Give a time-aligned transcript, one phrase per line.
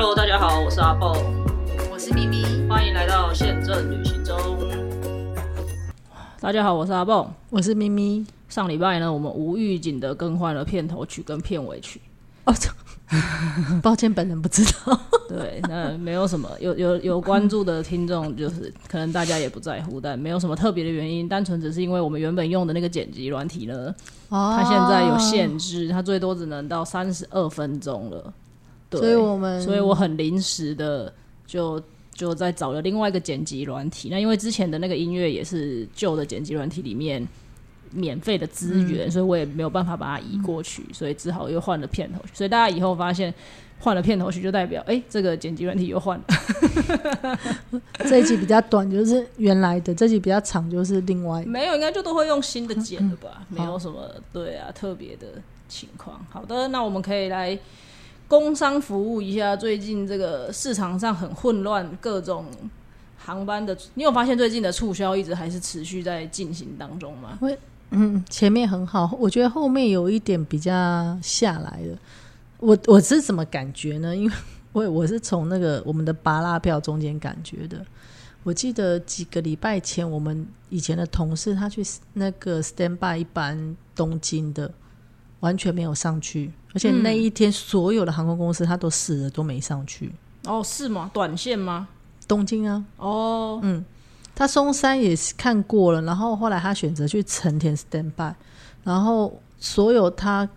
[0.00, 1.12] Hello，大家好，我是阿豹，
[1.90, 4.38] 我是咪咪，欢迎来到宪政旅行中。
[6.38, 8.24] 大家好，我是阿豹，我是咪咪。
[8.48, 12.00] 上礼拜呢，我们无预警的更换了片头曲跟片尾曲。
[12.44, 12.54] 哦，
[13.82, 15.00] 抱歉，本人不知道。
[15.28, 23.92] 对，那没有什么，有有有关注的听众，就是可能大家也不在乎，但没有什么特别的原因，单纯只是因为我们原本用的那个剪辑软体呢，
[24.30, 28.32] 它现在有限制，它最多只能到三十二分钟了。
[28.90, 31.12] 对，所以我们，所以我很临时的
[31.46, 31.80] 就
[32.12, 34.08] 就在找了另外一个剪辑软体。
[34.10, 37.26] 那因为之前的那个音乐也是旧的剪辑软体里面
[37.92, 42.30] 免费的资源，所以我也没有办法把它移过去，所以只好又换了片头曲。
[42.32, 43.32] 所以大家以后发现
[43.78, 46.24] 换了片头曲，就代表哎，这个剪辑软体又换了。
[48.08, 51.44] 这一集比较短，就是原来的；这集比较长，就是另外。
[51.44, 53.42] 没有，应该就都会用新的剪的吧？
[53.48, 55.26] 没有什么对啊特别的
[55.68, 56.24] 情况。
[56.30, 57.58] 好的，那我们可以来。
[58.28, 62.44] 工商服务一下，最近这个市场上很混乱，各种
[63.16, 67.38] 航班的，你有发现最近的促销一直还是持续在进行当中吗？
[67.40, 67.58] 会，
[67.90, 71.98] 嗯，前面很好，我觉得后面有一点比较下来了。
[72.58, 74.14] 我我是怎么感觉呢？
[74.14, 74.34] 因为
[74.72, 77.82] 我我是从那个我们的巴拉票中间感觉的。
[78.42, 84.70] 我记得几个礼拜前，我们以前的同事他去那个 stand by 一班东京的。
[85.40, 90.12] 完全没有上去，而且那一天所有的航空公司他都死了都没上去。
[90.44, 91.10] 哦，是吗？
[91.14, 91.88] 短线吗？
[92.26, 92.84] 东京啊。
[92.96, 93.84] 哦，嗯，
[94.34, 98.34] 他松山也是看过了，然后后来他选择去成田 stand by，
[98.82, 100.48] 然后所有他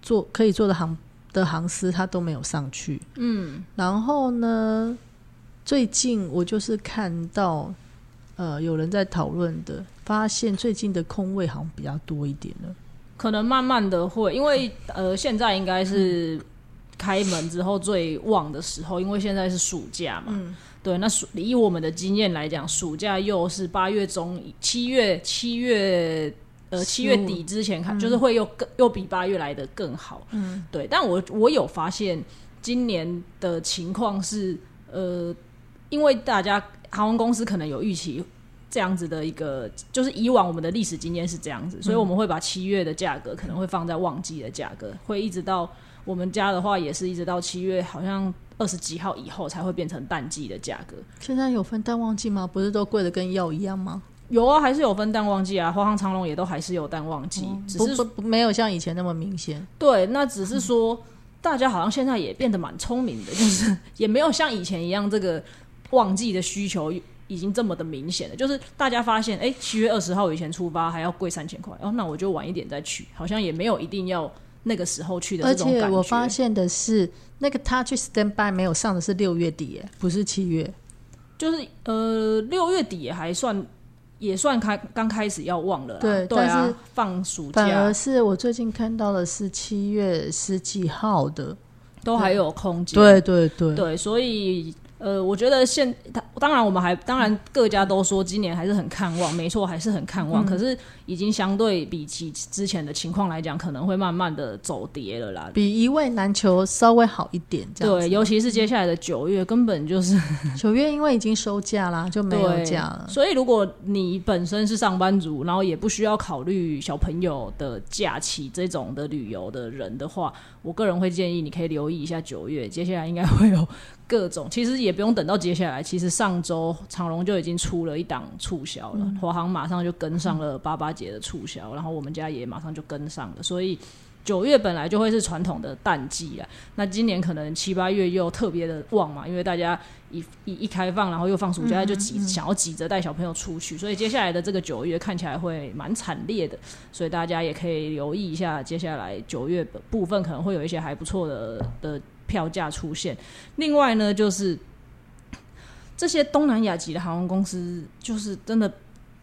[0.00, 0.96] 做可以做的航
[1.32, 3.00] 的航司他都没有上去。
[3.16, 4.96] 嗯，然后呢，
[5.64, 7.72] 最近我就是看到
[8.36, 12.74] 呃有人在讨论的，发现最近的空位好像比较多一点了。
[13.18, 16.40] 可能慢慢的会，因为呃，现在应该是
[16.96, 20.28] 开门之后最旺的时候，因为现在是暑假嘛。
[20.28, 20.56] 嗯。
[20.80, 26.32] 对，那暑以我们的经验来讲，暑假又是八月中、七月、七月
[26.70, 30.24] 呃七月底之前看，就是会又更又比八月来的更好。
[30.30, 30.64] 嗯。
[30.70, 32.22] 对，但我我有发现
[32.62, 34.56] 今年的情况是，
[34.92, 35.34] 呃，
[35.90, 38.24] 因为大家航空公司可能有预期。
[38.70, 45.70] 这样子的一个，就是以往我们的历史经验是这样子，所以我们会把七月的价格可能会放在旺季的价格，会一直到
[46.04, 50.96] 我们家的话也是一直到七月，好像二十几号以后才会变成淡季的价格。
[51.18, 52.46] 现在有分淡旺季吗？
[52.46, 54.02] 不是都贵的跟药一样吗？
[54.28, 59.66] 有啊，还是有分淡旺季啊，华航、长龙也都还是有淡旺季，只是没有像以前那么明显。
[59.78, 61.02] 对，那只是说
[61.40, 65.42] 大家好像现在也变得蛮聪明的，就是也没有像以前一样这个
[65.92, 66.92] 旺季的需求。
[67.28, 74.30] 已经这么的明显了，就是大家发现，哎，七月二十号以前出发还要贵三千块，哦，那我就晚一点再去，好像也没有一定要
[74.62, 75.44] 那个时候去的。
[75.44, 77.08] 而且我发现的是，
[77.38, 80.72] 那个他去 stand by 没有上的是六月底，耶，不是七月，
[81.36, 83.64] 就是呃六月底还算
[84.18, 91.54] 也算开刚开始要忘了，对，但是放暑假，反而是我最近看到的是七月十几号的，
[92.02, 94.74] 都还有空间，对对对对，所以。
[94.98, 100.44] 呃，我觉得现他当然我们还当然各家都说今年还是很看望，没错，还是很看望。
[100.44, 100.76] 可是
[101.06, 105.50] 已经相对比起之前的情况来讲，可能会慢慢的走跌了啦。
[105.54, 110.20] 比一位难求稍微好一点，这样对，尤其是接下来的九月，根本就是
[110.58, 113.06] 九月，因为已经收假啦，就没有假了。
[113.08, 120.32] 所以如果你本身是上班族，然后也不需要考虑小朋友的假期这种的旅游的人的话，
[120.62, 123.66] 我个人会建议你可以留意一下九月，接下来应该会有。
[124.08, 133.78] 各种其实也不用等到接下来，其实上周长隆就已经出了一档促销了，华航马上就跟上了八八节的促销，然后我们家也马上就跟上了，所以
[134.24, 139.78] 九月本来就会是传统的淡季啊，那今年可能七八月又特别的旺嘛，因为大家
[140.10, 146.58] 一一一开放，然后又放暑假，就挤想要挤着带小朋友出去，所以接下来的这个九月看起来会蛮惨烈的，
[146.92, 152.00] 所以大家也可以留意一下，接下来九月部分可能会有一些还不错的的。
[152.28, 153.16] 票价出现，
[153.56, 154.56] 另外呢，就是
[155.96, 158.72] 这些东南亚籍的航空公司，就是真的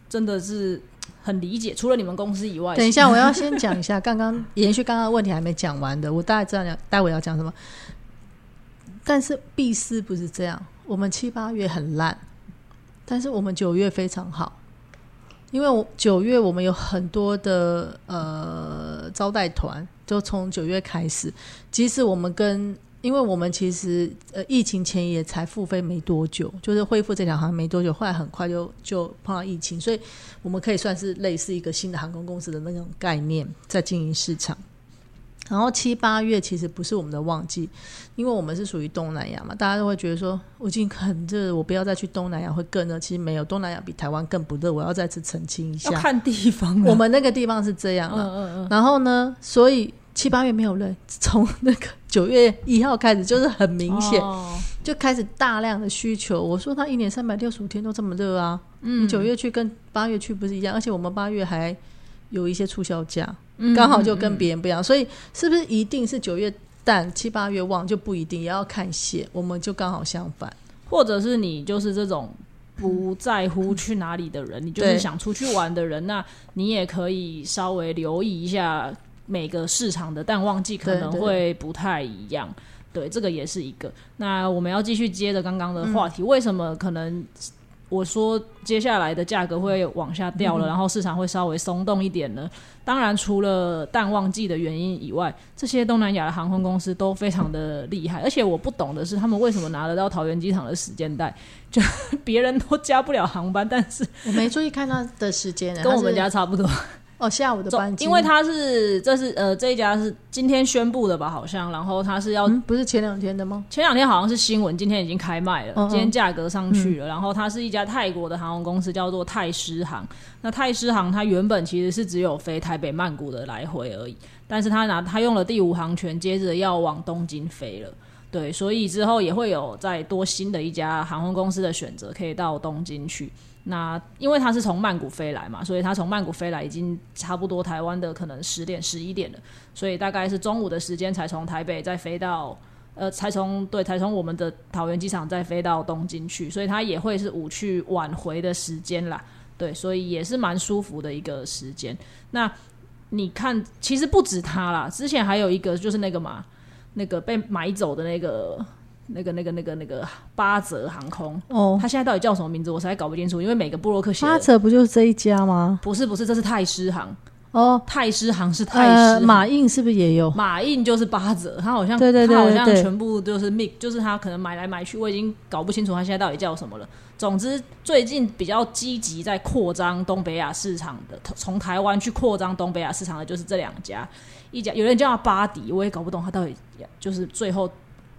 [0.10, 0.81] 真的是
[1.24, 1.74] 很理解。
[1.74, 7.54] 除了你们公司以外，等一下 我要先讲一下，刚刚延续刚刚问题还没讲完的，我大概知道你待会要讲什么。
[9.06, 12.18] 但是 B 四不是这样，我们七八月很烂，
[13.06, 14.60] 但是我们九月非常好，
[15.52, 21.31] 因为我九月我们有很多的呃招待团，就从九月开始，
[21.69, 22.75] 即使我们跟
[23.06, 30.00] 因为我们其实呃疫情前也才复飞没多久，就是恢复这条航没多久，后来很快就就碰到疫情，所以
[30.42, 34.57] 我们可以算是类似一个新的航空公司的那种概念在经营市场。
[35.48, 37.69] 然后七八月其实不是我们的旺季，
[38.16, 43.00] 因为我们是属于东南亚嘛，大家都会觉得说我已经很热，我不要再去东南亚会更热。
[43.00, 44.74] 其实没有，东南亚比台湾更不热。
[44.74, 46.86] 我要再次澄清一下，要看地方啊。
[46.88, 48.25] 我们那个地方是这样嗯了。
[48.25, 56.42] 嗯嗯，然后呢，所以七八月没有人，从那个九月一号开始就是很明显，哦就开始大量的需求。
[56.42, 60.74] 我说他一年三百六十五天都这么热啊，你九月去跟八月去不是一样？
[60.74, 61.76] 而且我们八月还
[62.30, 64.84] 有一些促销价，嗯刚好就跟别人不一样。
[64.84, 66.54] 所以是不是一定是九月
[66.84, 69.28] 淡，七八月旺就不一定，也要看线。
[69.34, 70.52] 我们就刚好相反。
[70.88, 72.32] 或者是你就是这种
[72.76, 76.24] 不在乎去哪里的人，你就是想出去玩的人，那
[76.54, 78.94] 你也可以稍微留意一下
[79.25, 82.54] 每个市场的淡旺季可能会不太一样。
[82.94, 83.92] 对，这个也是一个。
[84.18, 87.25] 那我们要继续接着刚刚的话嗯题，为什么可能
[87.89, 92.50] 我说接下来的价格会往下掉嗯了，然后市场会稍微松动一点呢？
[92.86, 98.21] 当然，除了淡旺季的原因以外，这些东南亚的航空公司都非常的厉害。
[98.21, 101.36] 而且我不懂的是，他们为什么拿得到桃园机场的时间带？
[101.69, 101.81] 就
[102.24, 106.66] 别人都加不了航班，但是我没注意看他的时间呢，跟我们家差不多。
[107.18, 113.64] 哦下午的班机，因为他是这是呃这一家是今天宣布的吧，好像，然后他是要嗯不是前两天的吗？
[113.70, 117.08] 前两天好像是新闻，今天已经开卖了，嗯嗯今天价格上去了。
[117.08, 120.06] 然后它是一家泰国的航空公司，叫做泰狮航。
[120.42, 127.90] 那泰狮航它原本其实是只有飞台北曼谷的来回而已，但是他拿他用了第五航权，接着要往东京飞了。
[128.30, 133.32] 对，所以之后也会有再多新的一家航空公司的选择，可以到东京去。
[133.68, 139.40] 那因为他是从曼谷飞来嘛，所以他从曼谷飞来已经差不多台湾的可能十点十一点了，
[139.74, 142.56] 所以大概是中午的时间才从台北再飞到
[142.94, 149.20] 呃，才从对才从我们的桃园机场再飞到东京去，所以他也会是午去晚回的时间啦。
[149.58, 151.98] 对，所以也是蛮舒服的一个时间。
[152.30, 152.52] 那
[153.10, 156.46] 你看，其实不止他啦，之前还有一个就是那个嘛，
[156.94, 158.64] 那个被买走的那个。
[159.07, 165.80] 那个、那个、那个、那个八折航空，哦，它现在到底叫什么名字，我实在搞不清楚，因为每个布洛克写的八折不就是这一家吗？
[165.84, 167.16] 不是不是，这是泰狮航，
[167.52, 170.31] 哦，泰狮航是泰狮呃，马印是不是也有？
[170.31, 176.88] 马印就是八折，他好像对对对他好像全部都是 mix，就是他可能买来买去，我已经搞不清楚他现在到底叫什么了。
[177.18, 184.06] 总之，最近比较积极在扩张东北亚市场的，从台湾去扩张东北亚市场的就是这两家，
[184.52, 186.54] 一家有人叫他巴迪，我也搞不懂他到底
[187.00, 187.69] 就是最后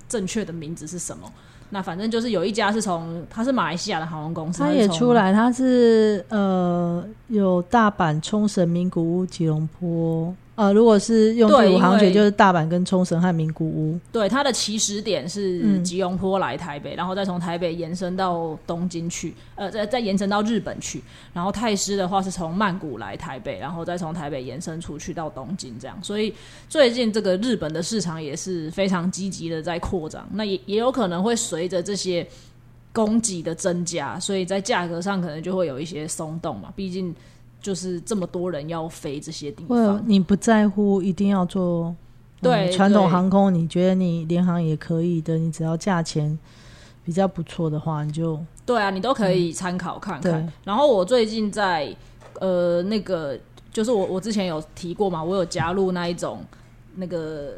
[0.09, 1.31] 正确的名字是什么。
[1.71, 10.33] 那反正就是有一家是从，它是马来西亚的航空公司，它也出来，它是呃有大阪、冲绳、名古屋、吉隆坡。
[10.57, 14.01] 呃，如果是用对第五航权，就是大阪跟冲绳和名古屋。
[14.11, 21.03] 对，它的起始点是嗯吉隆坡来台北，然后再从台北延伸到东京去，呃，再再延伸到日本去。
[21.35, 25.99] 然后泰师的话是从曼谷来台北，然后再从台北延伸出去到东京，这样。
[26.03, 26.35] 所以
[26.71, 32.27] 最近这个日本的市场也是非常积极的在扩张，那也也有可能会随着这些
[32.95, 37.15] 供给的增加，所以在价格上可能就会有一些松动嘛，毕竟。
[37.61, 41.95] 就是这么多人要飞这些地方，你不在乎一定要做
[42.41, 46.39] 对嗯传统航空，你觉得你联航也可以的，你只要价钱
[47.05, 50.47] 比较不错的话，你就对啊，你都可以参考看看。
[50.47, 51.95] 对然后我最近在
[52.41, 53.37] 呃那个，
[53.73, 56.45] 就是我我之前有提过嘛，我有加入那一种
[56.95, 57.55] 那个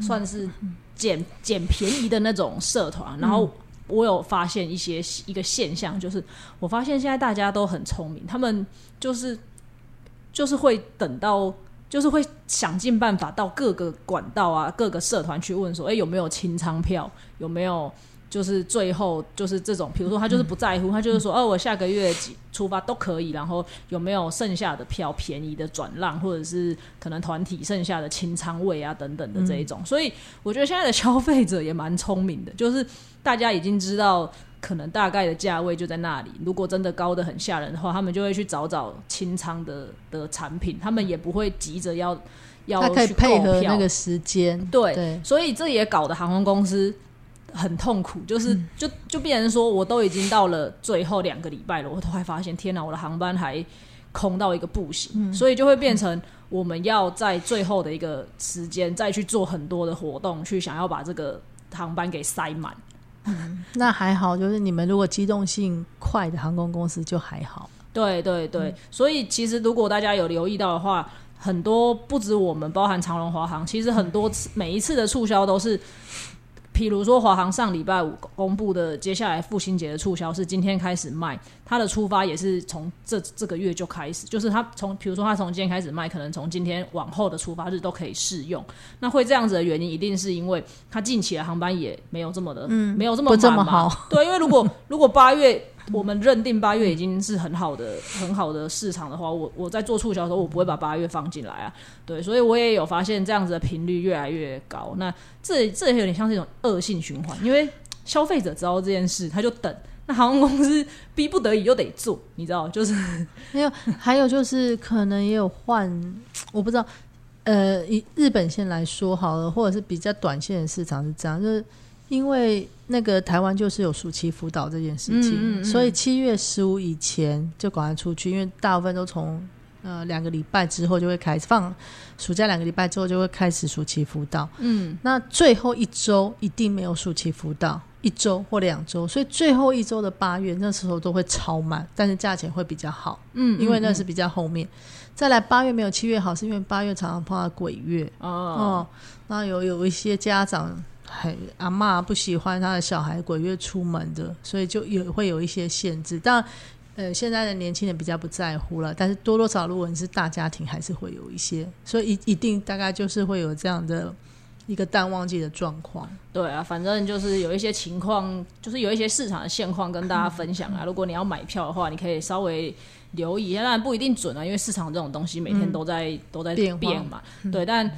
[0.00, 0.48] 算是
[0.94, 3.50] 捡捡便宜的那种社团，然后。
[3.90, 6.22] 我有发现一些一个现象，就是
[6.60, 8.66] 我发现现在大家都很聪明，他们
[9.00, 9.38] 就是
[10.32, 11.52] 就是会等到，
[11.88, 17.90] 就是会想尽办法到各个管道啊、各个社团去问说，哎、有没有清仓票，有没有
[18.28, 30.12] 就是最后就是这种，比如说他就是不在乎，他就是说，哦，我下个月几出发都可以，然后有没有剩下的票便宜的转让，或者是可能团体剩下的清仓位啊等等的这一种，所以
[30.42, 32.86] 我觉得现在的消费者也蛮聪明的，就是
[33.22, 34.30] 大家已经知道。
[34.60, 36.30] 可能大概的价位就在那里。
[36.44, 42.18] 如果真的高的很吓人的话，他们就会去找找清仓的的产品，他们也不会急着要
[42.66, 44.58] 要它可以去购配合票那个时间。
[44.66, 46.92] 对，对，所以这也搞得航空公司
[47.52, 53.64] 很痛苦，就是、嗯就就变成说，我都已经到了最后两个礼拜了，我都还发现，天哪，我的航班还
[54.10, 61.40] 空到一个不行，嗯所以就会变成我们要在最后的一个时间再去做很多的活动，去想要把这个
[61.72, 62.74] 航班给塞满。
[63.74, 67.68] 那还好，就是你们如果机动性快的航空公司就还好。
[67.92, 71.08] 对对对，所以其实如果大家有留意到的话，
[71.38, 75.78] 很多不止我们，包含长隆、华航，其实很多次每一次的促销都是
[76.78, 88.64] 譬如说华航上礼拜五公布的接下来父亲节的促销是今天开始卖，它的出发也是从这这个月就开始，就是它从比如说它从今天开始卖，可能从今天往后的出发日都可以适用。
[89.00, 94.06] 那会这样子的原因，一定是因为它近期的航班也没有这么的，嗯，没有这么不这么好。
[94.08, 95.60] 对，因为如果如果八月
[95.92, 101.74] 我们认定八月已经是很好的很好的市场的话，我我在做促销的时候，我不会把八月放进来啊。
[102.04, 104.94] 对，所以我也有发现这样子的频率越来越高。
[104.96, 107.68] 那这这也有点像是一种恶性循环，因为
[108.04, 109.74] 消费者知道这件事，他就等。
[110.06, 112.94] 那航空公司逼不得已又得做，你知道，就是
[113.52, 115.90] 没有，还有就是可能也有换，
[116.50, 116.86] 我不知道。
[117.44, 121.64] 呃，以日本线来说好了，或者是比较短线的市场是这样，就是
[122.08, 125.64] 因为那个台湾就是有暑期辅导这件事情，嗯嗯嗯。
[125.64, 129.46] 所以七月十五以前就赶快出去，因为大部分都从
[129.82, 131.74] 呃两个礼拜之后就会开始放
[132.16, 134.48] 暑假，两个礼拜之后就会开始暑期辅导。
[134.58, 144.66] 嗯，那最后一周一定没有暑期辅导，一周或两周，所以最后一周的八月那时候都会超满，但是价钱会比较好，嗯因为那是比较后面。
[145.14, 148.04] 再来八月没有七月好，是因为八月常常碰到鬼月。
[148.20, 148.86] 哦，哦，
[149.26, 150.72] 那有有一些家长
[151.08, 156.44] 很阿妈不喜欢他的小孩鬼月出门的，所以就有会有一些限制，但。
[156.98, 164.12] 呃，现在的年轻人比较不在乎了，但是多多少少如果你是大家庭，还是会有一些，所以一一定大概就是会有这样的
[164.66, 166.10] 一个淡旺季的状况。
[166.32, 170.82] 对啊，反正就是有一些情况，就是有一些市场的现况跟大家分享啊。
[170.86, 172.74] 如果你要买票的话，你可以稍微
[173.12, 177.22] 留意一下，当然不一定准啊，因为市场这种东西每天都在、都在变化变嘛。
[177.52, 177.88] 对，但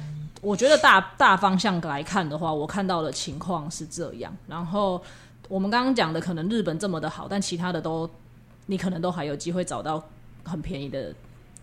[0.41, 4.35] 我觉得大大方向来看的话，我看到的情况是这样。
[4.47, 5.01] 然后
[5.47, 8.09] 我们刚刚讲的，可能日本这么的好，但其他的都
[8.65, 10.03] 你可能都还有机会找到
[10.43, 11.13] 很便宜的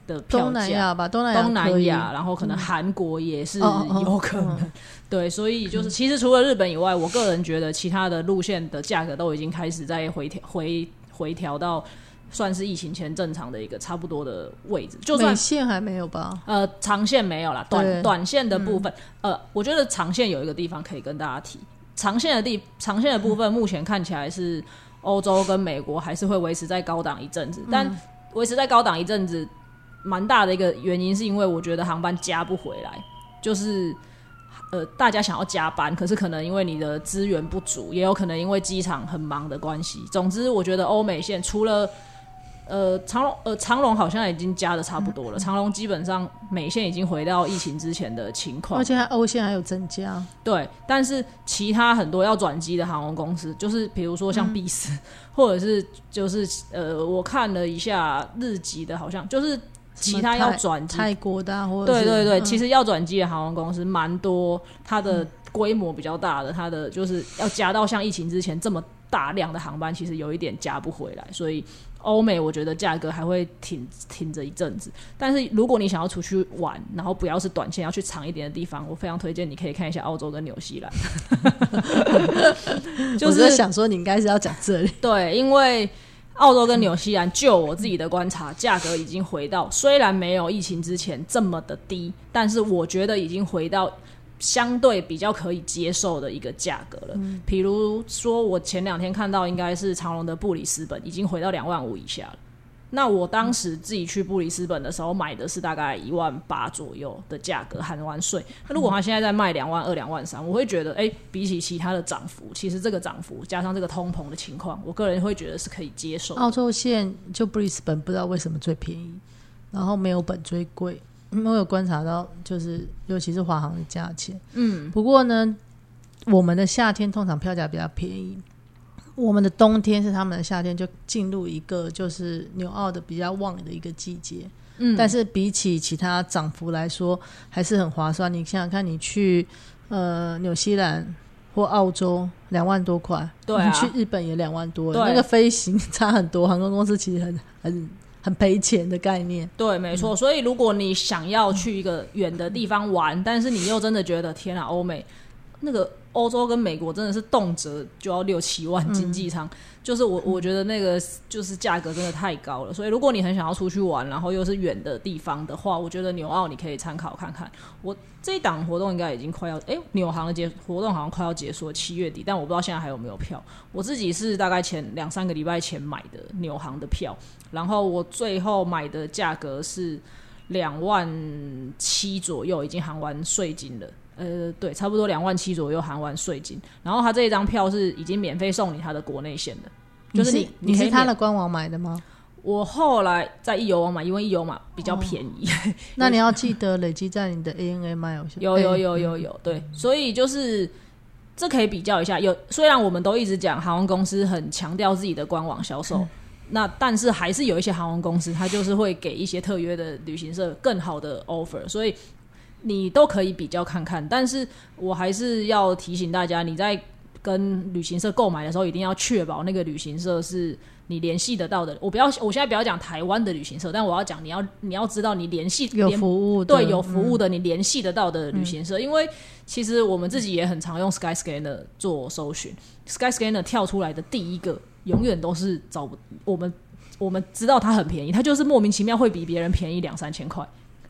[0.07, 0.79] 的票东南价。
[0.79, 4.73] 亚吧，东南亚东南亚，然后可能韩国也是哦哦哦有可能，
[5.11, 11.85] 对，所以就是其实除了日本以外，我个人觉得其他的路线的价格都已经开始在回调回回调到
[12.31, 16.39] 算是疫情前正常的一个差不多的位置，就算线还没有吧？
[16.47, 18.93] 呃长线没有啦，短短线的部分，
[19.23, 21.59] 呃，我觉得长线有一个地方可以跟大家提，
[21.97, 24.63] 长线的地长线的部分目前看起来是
[25.03, 27.91] 欧洲跟美国还是会维持在高档一阵子，但
[28.35, 29.49] 维持在高档一阵子，
[30.03, 33.03] 蛮大的一个原因是因为我觉得航班加不回来，
[33.43, 33.95] 就是。
[34.71, 40.05] 呃，大家想要加班，可是可能因为你的资源不足，也有可能因为机场很忙的关系。
[40.13, 41.89] 总之，我觉得欧美线除了
[42.69, 48.79] 呃长隆，呃长隆好像已经加的差不多了，长隆基本上美线已经回到疫情之前的情况。
[48.79, 48.85] 而。
[48.85, 54.97] 且它欧线还有增加，对，但是其他很多要转机的航空公司，就是比如说像必斯，
[55.35, 59.61] 或者是就是呃，我看了一下日籍的，好像就是
[59.95, 62.45] 其他要转机，泰国的、啊、或者对对对，嗯。
[62.45, 71.63] 其实要转机的航空公司蛮多，它的规模比较大的，它的就是要加到像疫情之前这么大量的航班，其实有一点加不回来，所以。
[71.99, 80.91] 欧美我觉得价格还会挺挺着一阵子，但是如果你想要出去玩，然后不要是短线，要去长一点的地方，我非常推荐你可以看一下澳洲跟纽西兰。
[83.19, 85.89] 就我是想说你应该是要讲这里， 对，因为
[86.35, 93.93] 澳洲跟纽西兰，就我自己的观察，价格已经回到虽然没有疫情之前这么的低，但是我觉得已经回到
[94.39, 97.19] 相对比较可以接受的一个价格了。
[97.45, 102.39] 比如说，我前两天看到应该是长隆的布里斯本已经回到两万五以下了。
[102.91, 108.43] 那我当时自己去布里斯本的时候买的是大概一万八左右的价格，含完税。
[108.67, 116.41] 那如果他现在在卖两万二、两万三，我会觉得，哎、比起其他的涨幅，其实这个涨幅加上这个通膨的情况，我个人会觉得是可以接受的。
[116.41, 119.13] 澳洲线就布里斯本不知道为什么最便宜，
[119.71, 120.99] 然后没有本最贵。
[121.31, 124.39] 我有观察到，就是尤其是华航的价钱。
[124.55, 125.57] 嗯，不过呢，
[126.27, 128.39] 我们的夏天通常票价比较便宜，
[129.15, 134.49] 我们的冬天是他们的夏天，就进入一个就是纽澳的比较旺的一个季节。
[134.81, 137.19] 嗯但是比起其他涨幅来说，
[137.51, 138.33] 还是很划算。
[138.33, 139.45] 你想想看，你去
[139.89, 141.05] 呃纽西兰
[141.53, 146.47] 或澳洲两万多块，对啊你去日本也两万多，那个飞行差很多。
[146.47, 147.91] 航空公司其实很很
[148.29, 149.49] 很赔钱的概念。
[149.57, 150.15] 对，没错。
[150.15, 155.03] 所以如果你想要去一个远的地方玩，但是你又真的觉得天啊，欧美
[155.61, 159.49] 那个欧洲跟美国真的是动辄就要六七万经济舱，
[159.85, 162.75] 就是我我觉得那个就是价格真的太高了。
[162.75, 167.51] 所以如果你很想要出去玩，然后又是远的地方的话，我觉得纽澳你可以参考看看。
[167.83, 173.41] 我这一档活动应该已经快要，哎，纽航的结活动好像快要结束了，七月底，但我不知道现在还有没有票。
[173.71, 177.17] 我自己是大概前两三个礼拜前买的纽航的票，
[177.53, 179.99] 然后我最后买的价格是
[180.49, 181.09] 两万
[181.79, 183.87] 七左右，已经含完税金了。
[184.19, 186.61] 呃，对，差不多两万七左右含完税金。
[186.83, 189.71] 然后他这一张票是已经免费送你他的国内线的，
[190.13, 192.03] 就是你你是他的官网买的吗？
[192.43, 195.47] 我后来在易游网买，因为易游嘛比较便宜。
[195.97, 198.27] 那你要记得累积在你的 ANA 上。
[198.39, 200.71] 有有哎有有有，对，所以就是
[201.37, 202.19] 这可以比较一下。
[202.19, 206.07] 有虽然我们都一直讲航空公司很强调自己的官网销售，
[206.51, 211.95] 那但是还是有一些航空公司，它就是会给一些特约的旅行社更好的 offer，所以
[212.63, 214.07] 你都可以比较看看。
[214.09, 214.47] 但是
[214.77, 216.81] 我还是要提醒大家，你在
[217.21, 221.77] 跟旅行社购买的时候，一定要确保那个旅行社是你联系得到的。
[221.81, 229.07] 我不要，我现在不要讲台湾的旅行社，但我要讲你要你要知道你联系有服务的，对有服务的，你联系得到的旅行社，因为
[229.45, 232.55] 其实我们自己也很常用 Skyscanner 做搜寻
[232.87, 236.51] ，Skyscanner 跳出来的第一个永远都是找不我们
[236.99, 240.49] 我们知道它很便宜，它就是莫名其妙会比别人便宜两三千块，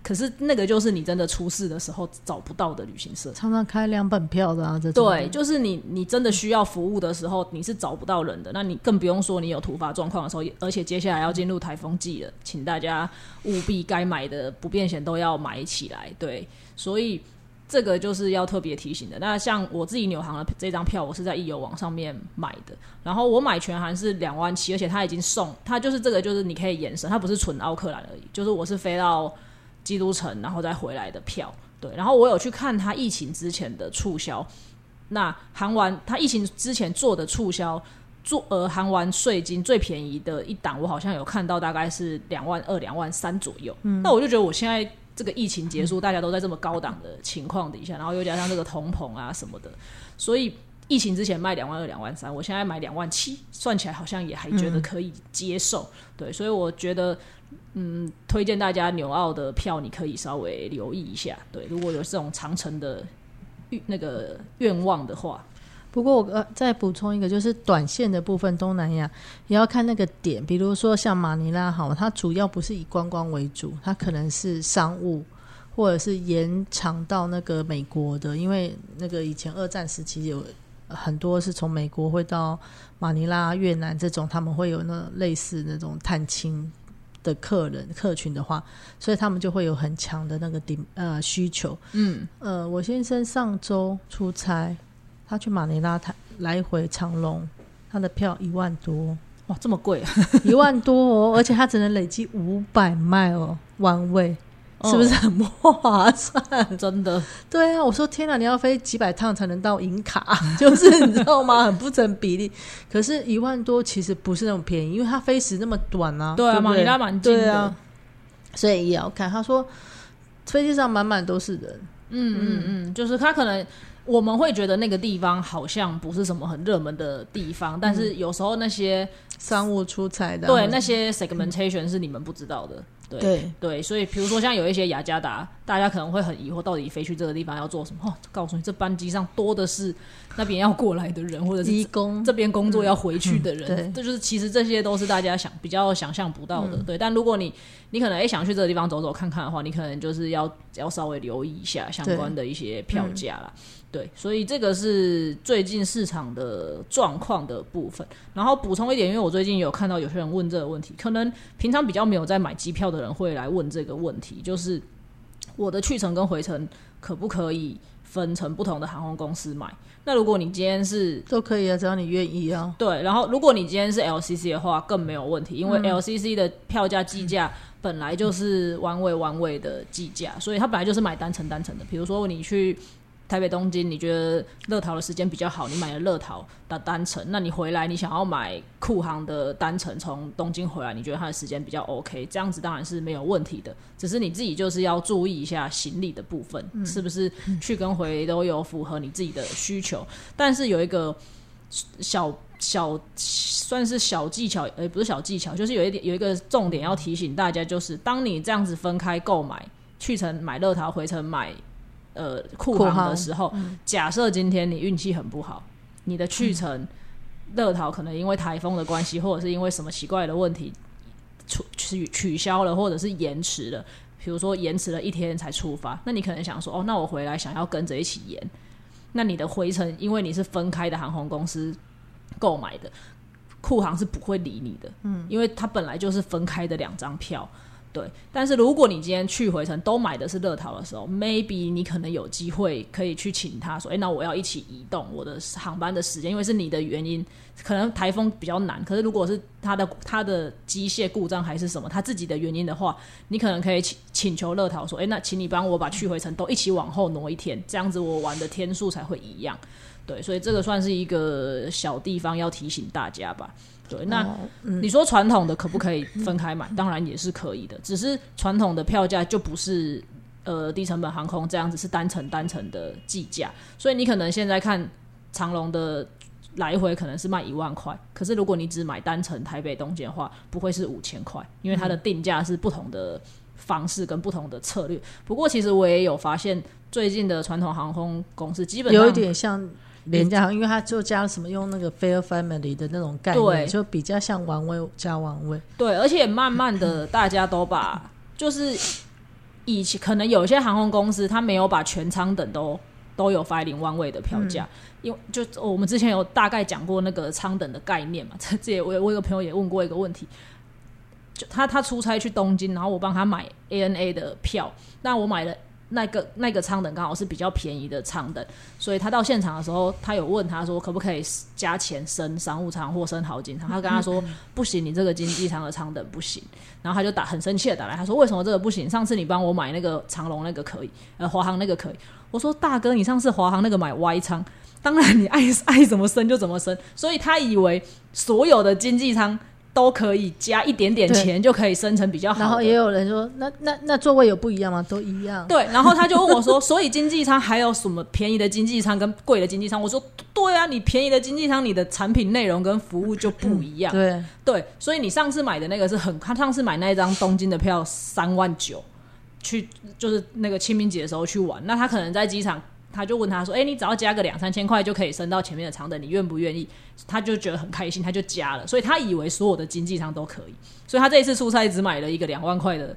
[0.08, 3.30] 可是那个就是你真的出事的时候找不到的旅行社。
[3.34, 8.50] 常常开两本票的啊，这种对，就是你，你真的需要服务的时候，你是找不到人的。
[8.54, 13.06] 那你更不用说你有突发状况的时候，而且接下来要进入台风季了，请大家
[13.44, 16.10] 务必该买的不便险都要买起来。
[16.18, 17.20] 对，所以
[17.68, 19.18] 这个就是要特别提醒的。
[19.18, 29.30] 那像我自己纽航的这张票，我是在易游网上面买的，然后我买全韩是两万七，而且它已经送，它就是这个就是你可以延伸，它不是纯奥克兰而已，就是我是飞到
[29.84, 31.54] 基督城然后再回来的票。
[31.80, 34.44] 对，然后我有去看他疫情之前的促销，
[35.10, 37.80] 那含完他疫情之前做的促销，
[38.24, 43.72] 做呃含完税金最便宜的一档，我好像有看到大概是两万二、两万三左右。
[43.82, 49.70] 嗯，那我就觉得我现在这个疫情结束，大家都在这么高档的情况底下，然后又加上这个通膨啊什么的，
[50.16, 50.52] 所以
[50.88, 55.88] 疫情之前卖两万二、两万三，我现在买两万七，算起来好像也还觉得可以接受。
[56.16, 57.16] 对，所以我觉得。
[57.80, 61.38] 嗯，推荐大家纽澳的票，你可以稍微留意一下。
[61.52, 63.04] 对，如果有这种长程的
[63.86, 65.44] 那个愿望的话，
[65.92, 69.08] 不过我呃再补充一个，就是短线的部分，东南亚
[69.46, 75.24] 也要看那个点，比如说像马尼拉好，它主要不是以观光为主，它可能是商务
[75.76, 80.44] 或者是延长到那个美国的，因为那个以前二战时期有
[80.88, 82.58] 很多是从美国会到
[82.98, 86.72] 马尼拉、越南这种，他们会有那类似那种探亲
[87.28, 88.62] 的客人客群的话，
[88.98, 91.76] 所以他们就会有很强的那个顶呃需求。
[91.92, 94.74] 嗯，呃，我先生上周出差，
[95.26, 97.46] 他去马尼拉，他来回长隆，
[97.90, 99.16] 他的票一万多，
[99.48, 100.10] 哇，这么贵啊！
[100.42, 104.36] 一万多哦，而且他只能累积五百迈哦，one way，
[104.84, 106.42] 是不是很不划算？
[106.78, 111.64] 真的，对啊，我说天哪，你要飞几百趟才能到银卡， 就是你知道吗？
[111.66, 112.50] 很不成比例。
[112.90, 116.34] 可是，一万多其实不是那么便宜，因为它飞时那么短啊。
[116.36, 117.74] 对啊，不马尼拉蛮近啊，
[118.54, 119.28] 所以也要看。
[119.28, 119.66] 他说，
[120.46, 121.80] 飞机上满满都是人。
[122.10, 123.66] 嗯嗯嗯，就是他可能
[124.04, 129.06] 我们会觉得那个地方好像不是什么很热门的地方，但是有时候那些
[129.38, 132.82] 商务出差的，对那些 segmentation 是你们不知道的。
[133.08, 138.02] 对对对，所以比如说像有一些雅加达，大家可能会很疑惑，到底飞去这个地方要做什么？
[138.04, 139.94] 哦，告诉你，这班机上多的是
[140.36, 146.76] 那边要过来的人，或者是工这边工作要回去的人，嗯嗯这就是其实这些都是大家想比较想象不到的。
[146.76, 147.52] 嗯对，但如果你
[147.90, 153.52] 你可能诶想去这个地方走走看看的话，你可能就是要要稍微留意一下相关的一些票价啦。
[153.90, 158.06] 对，所以这个是最近市场的状况的部分。
[158.34, 164.80] 然后补充一点，因为我最近有看到有些人问这个问题，可能平常比较没有在买机票的人会来问这个问题，就是
[165.56, 166.68] 我的去程跟回程
[167.00, 169.72] 可不可以分成不同的航空公司买？
[170.04, 172.74] 那如果你今天是都可以啊，只要你愿意啊。
[172.78, 181.84] 对，然后如果你今天是 LCC 的话，更没有问题，因为 LCC 的票价计价本来就是弯位弯位的计价，所以它本来就是买单程单程的。
[181.90, 182.78] 比如说你去
[183.28, 193.76] 台北、东京，你觉得乐桃的时间比较好，你买了乐桃的单程，那你回来你想要买酷航的单程，从东京回来，你觉得它的时间比较 OK，这样子当然是没有问题的。
[193.98, 200.06] 只是你自己就是要注意一下行李的部分，是不是去跟回都有符合你自己的需求。
[200.34, 201.14] 但是有一个
[202.00, 211.52] 小小算是小技巧，呃，不是小技巧，就是有一点有一个重点要提醒大家，就是当你这样子分开购买，去程买乐桃，回程买
[212.18, 213.54] 呃库航的时候，
[213.84, 215.62] 假设今天你运气很不好，
[216.04, 216.86] 你的去程
[217.54, 220.72] 乐桃可能因为台风的关系，或者是因为什么奇怪的问题
[221.46, 223.84] 取取取消了，或者是延迟了，
[224.22, 228.50] 比如说延迟了一天才出发，那你可能想说，哦，那我回来想要跟着一起延，
[229.12, 231.72] 那你的回程因为你是分开的航空公司
[232.38, 232.90] 购买的，
[233.60, 237.48] 库航是不会理你的，嗯，因为它本来就是分开的两张票。
[237.90, 247.24] 对，但是如果你今天去回程都买的是乐桃的时候，maybe 你可能有机会可以去请他说，哎，那我要一起移动我的航班的时间，因为是你的原因，
[247.64, 248.84] 可能台风比较难。
[248.84, 252.96] 可是如果是他的他的机械故障还是什么他自己的原因的话，
[253.28, 259.58] 你可能可以请请求乐桃说，哎，那请你帮我把去回程都一起往后挪一天，这样子我玩的天数才会一样。
[260.06, 263.52] 对，所以这个算是一个小地方要提醒大家吧。
[263.88, 264.26] 对，那
[264.62, 266.68] 你说传统的可不可以分开买？
[266.76, 270.02] 当然也是可以的，只是传统的票价就不是
[270.44, 273.50] 呃低成本航空这样子，是单程单程的计价。
[273.78, 274.88] 所以你可能现在看
[275.32, 276.06] 长龙的
[276.56, 283.20] 来回可能是卖一万块，可是如果你只买单程台北东京的话，不会是五千块，因为它的定价是不同的
[283.56, 285.00] 方式跟不同的策略。
[285.24, 289.68] 不过其实我也有发现，最近的传统航空公司基本上有一点像。
[290.10, 295.60] 廉价，因为它就加什么用那个 fair family 的那种概念，就比较像王位加王位。
[295.76, 298.76] 对，而且慢慢的大家都把，就是
[299.64, 302.78] 以前可能有些航空公司，它没有把全舱等都
[303.16, 304.68] 都有零万位的票价，
[305.02, 308.34] 因为就我们之前有大概讲过那个舱等的概念嘛。
[308.40, 310.26] 这这我我有个朋友也问过一个问题，
[311.34, 315.54] 就他他出差去东京，然后我帮他买 ANA 的票，那我买了。
[315.90, 318.44] 那个那个舱等刚好是比较便宜的舱等，
[318.78, 321.22] 所以他到现场的时候，他有问他说可不可以
[321.56, 324.22] 加钱升商务舱或升豪金舱，他跟他说
[324.54, 326.42] 不行，你这个经济舱的舱等不行。
[326.82, 328.88] 然后他就打很生气的打来，他说为什么这个不行？
[328.88, 331.94] 上次你帮我买那个长龙那个可以，呃，华航那个可以。
[332.30, 334.44] 我说大哥，你上次华航那个买 Y 舱，
[334.82, 336.76] 当然你爱爱怎么升就怎么升。
[336.94, 339.38] 所以他以为所有的经济舱。
[339.78, 342.40] 都可以加一点点钱就可以生成比较好。
[342.40, 344.84] 然后也有人说，那那那座位有不一样吗？
[344.88, 345.46] 都一样。
[345.46, 349.80] 对，然后他就问我说， 所以经济舱还有什么便宜的经济舱跟贵的经济舱？
[349.80, 350.02] 我说，
[350.34, 353.92] 对啊，你便宜的经济舱，你的产品内容跟服务就不一样。
[353.92, 358.82] 对对，所以你上次买的那个是很，他上次买那一张东京的票三万九，
[359.40, 362.60] 去就是那个清明节的时候去玩，那他可能在机场。
[362.92, 366.68] 他就问他说：“哎，你只要加个两三千块就可以升到前面的舱等，你愿不愿意？”
[367.06, 368.66] 他就觉得很开心，他就加了。
[368.66, 370.54] 所以他以为所有的经济舱都可以，
[370.86, 372.96] 所以他这一次出差只买了一个两万块的。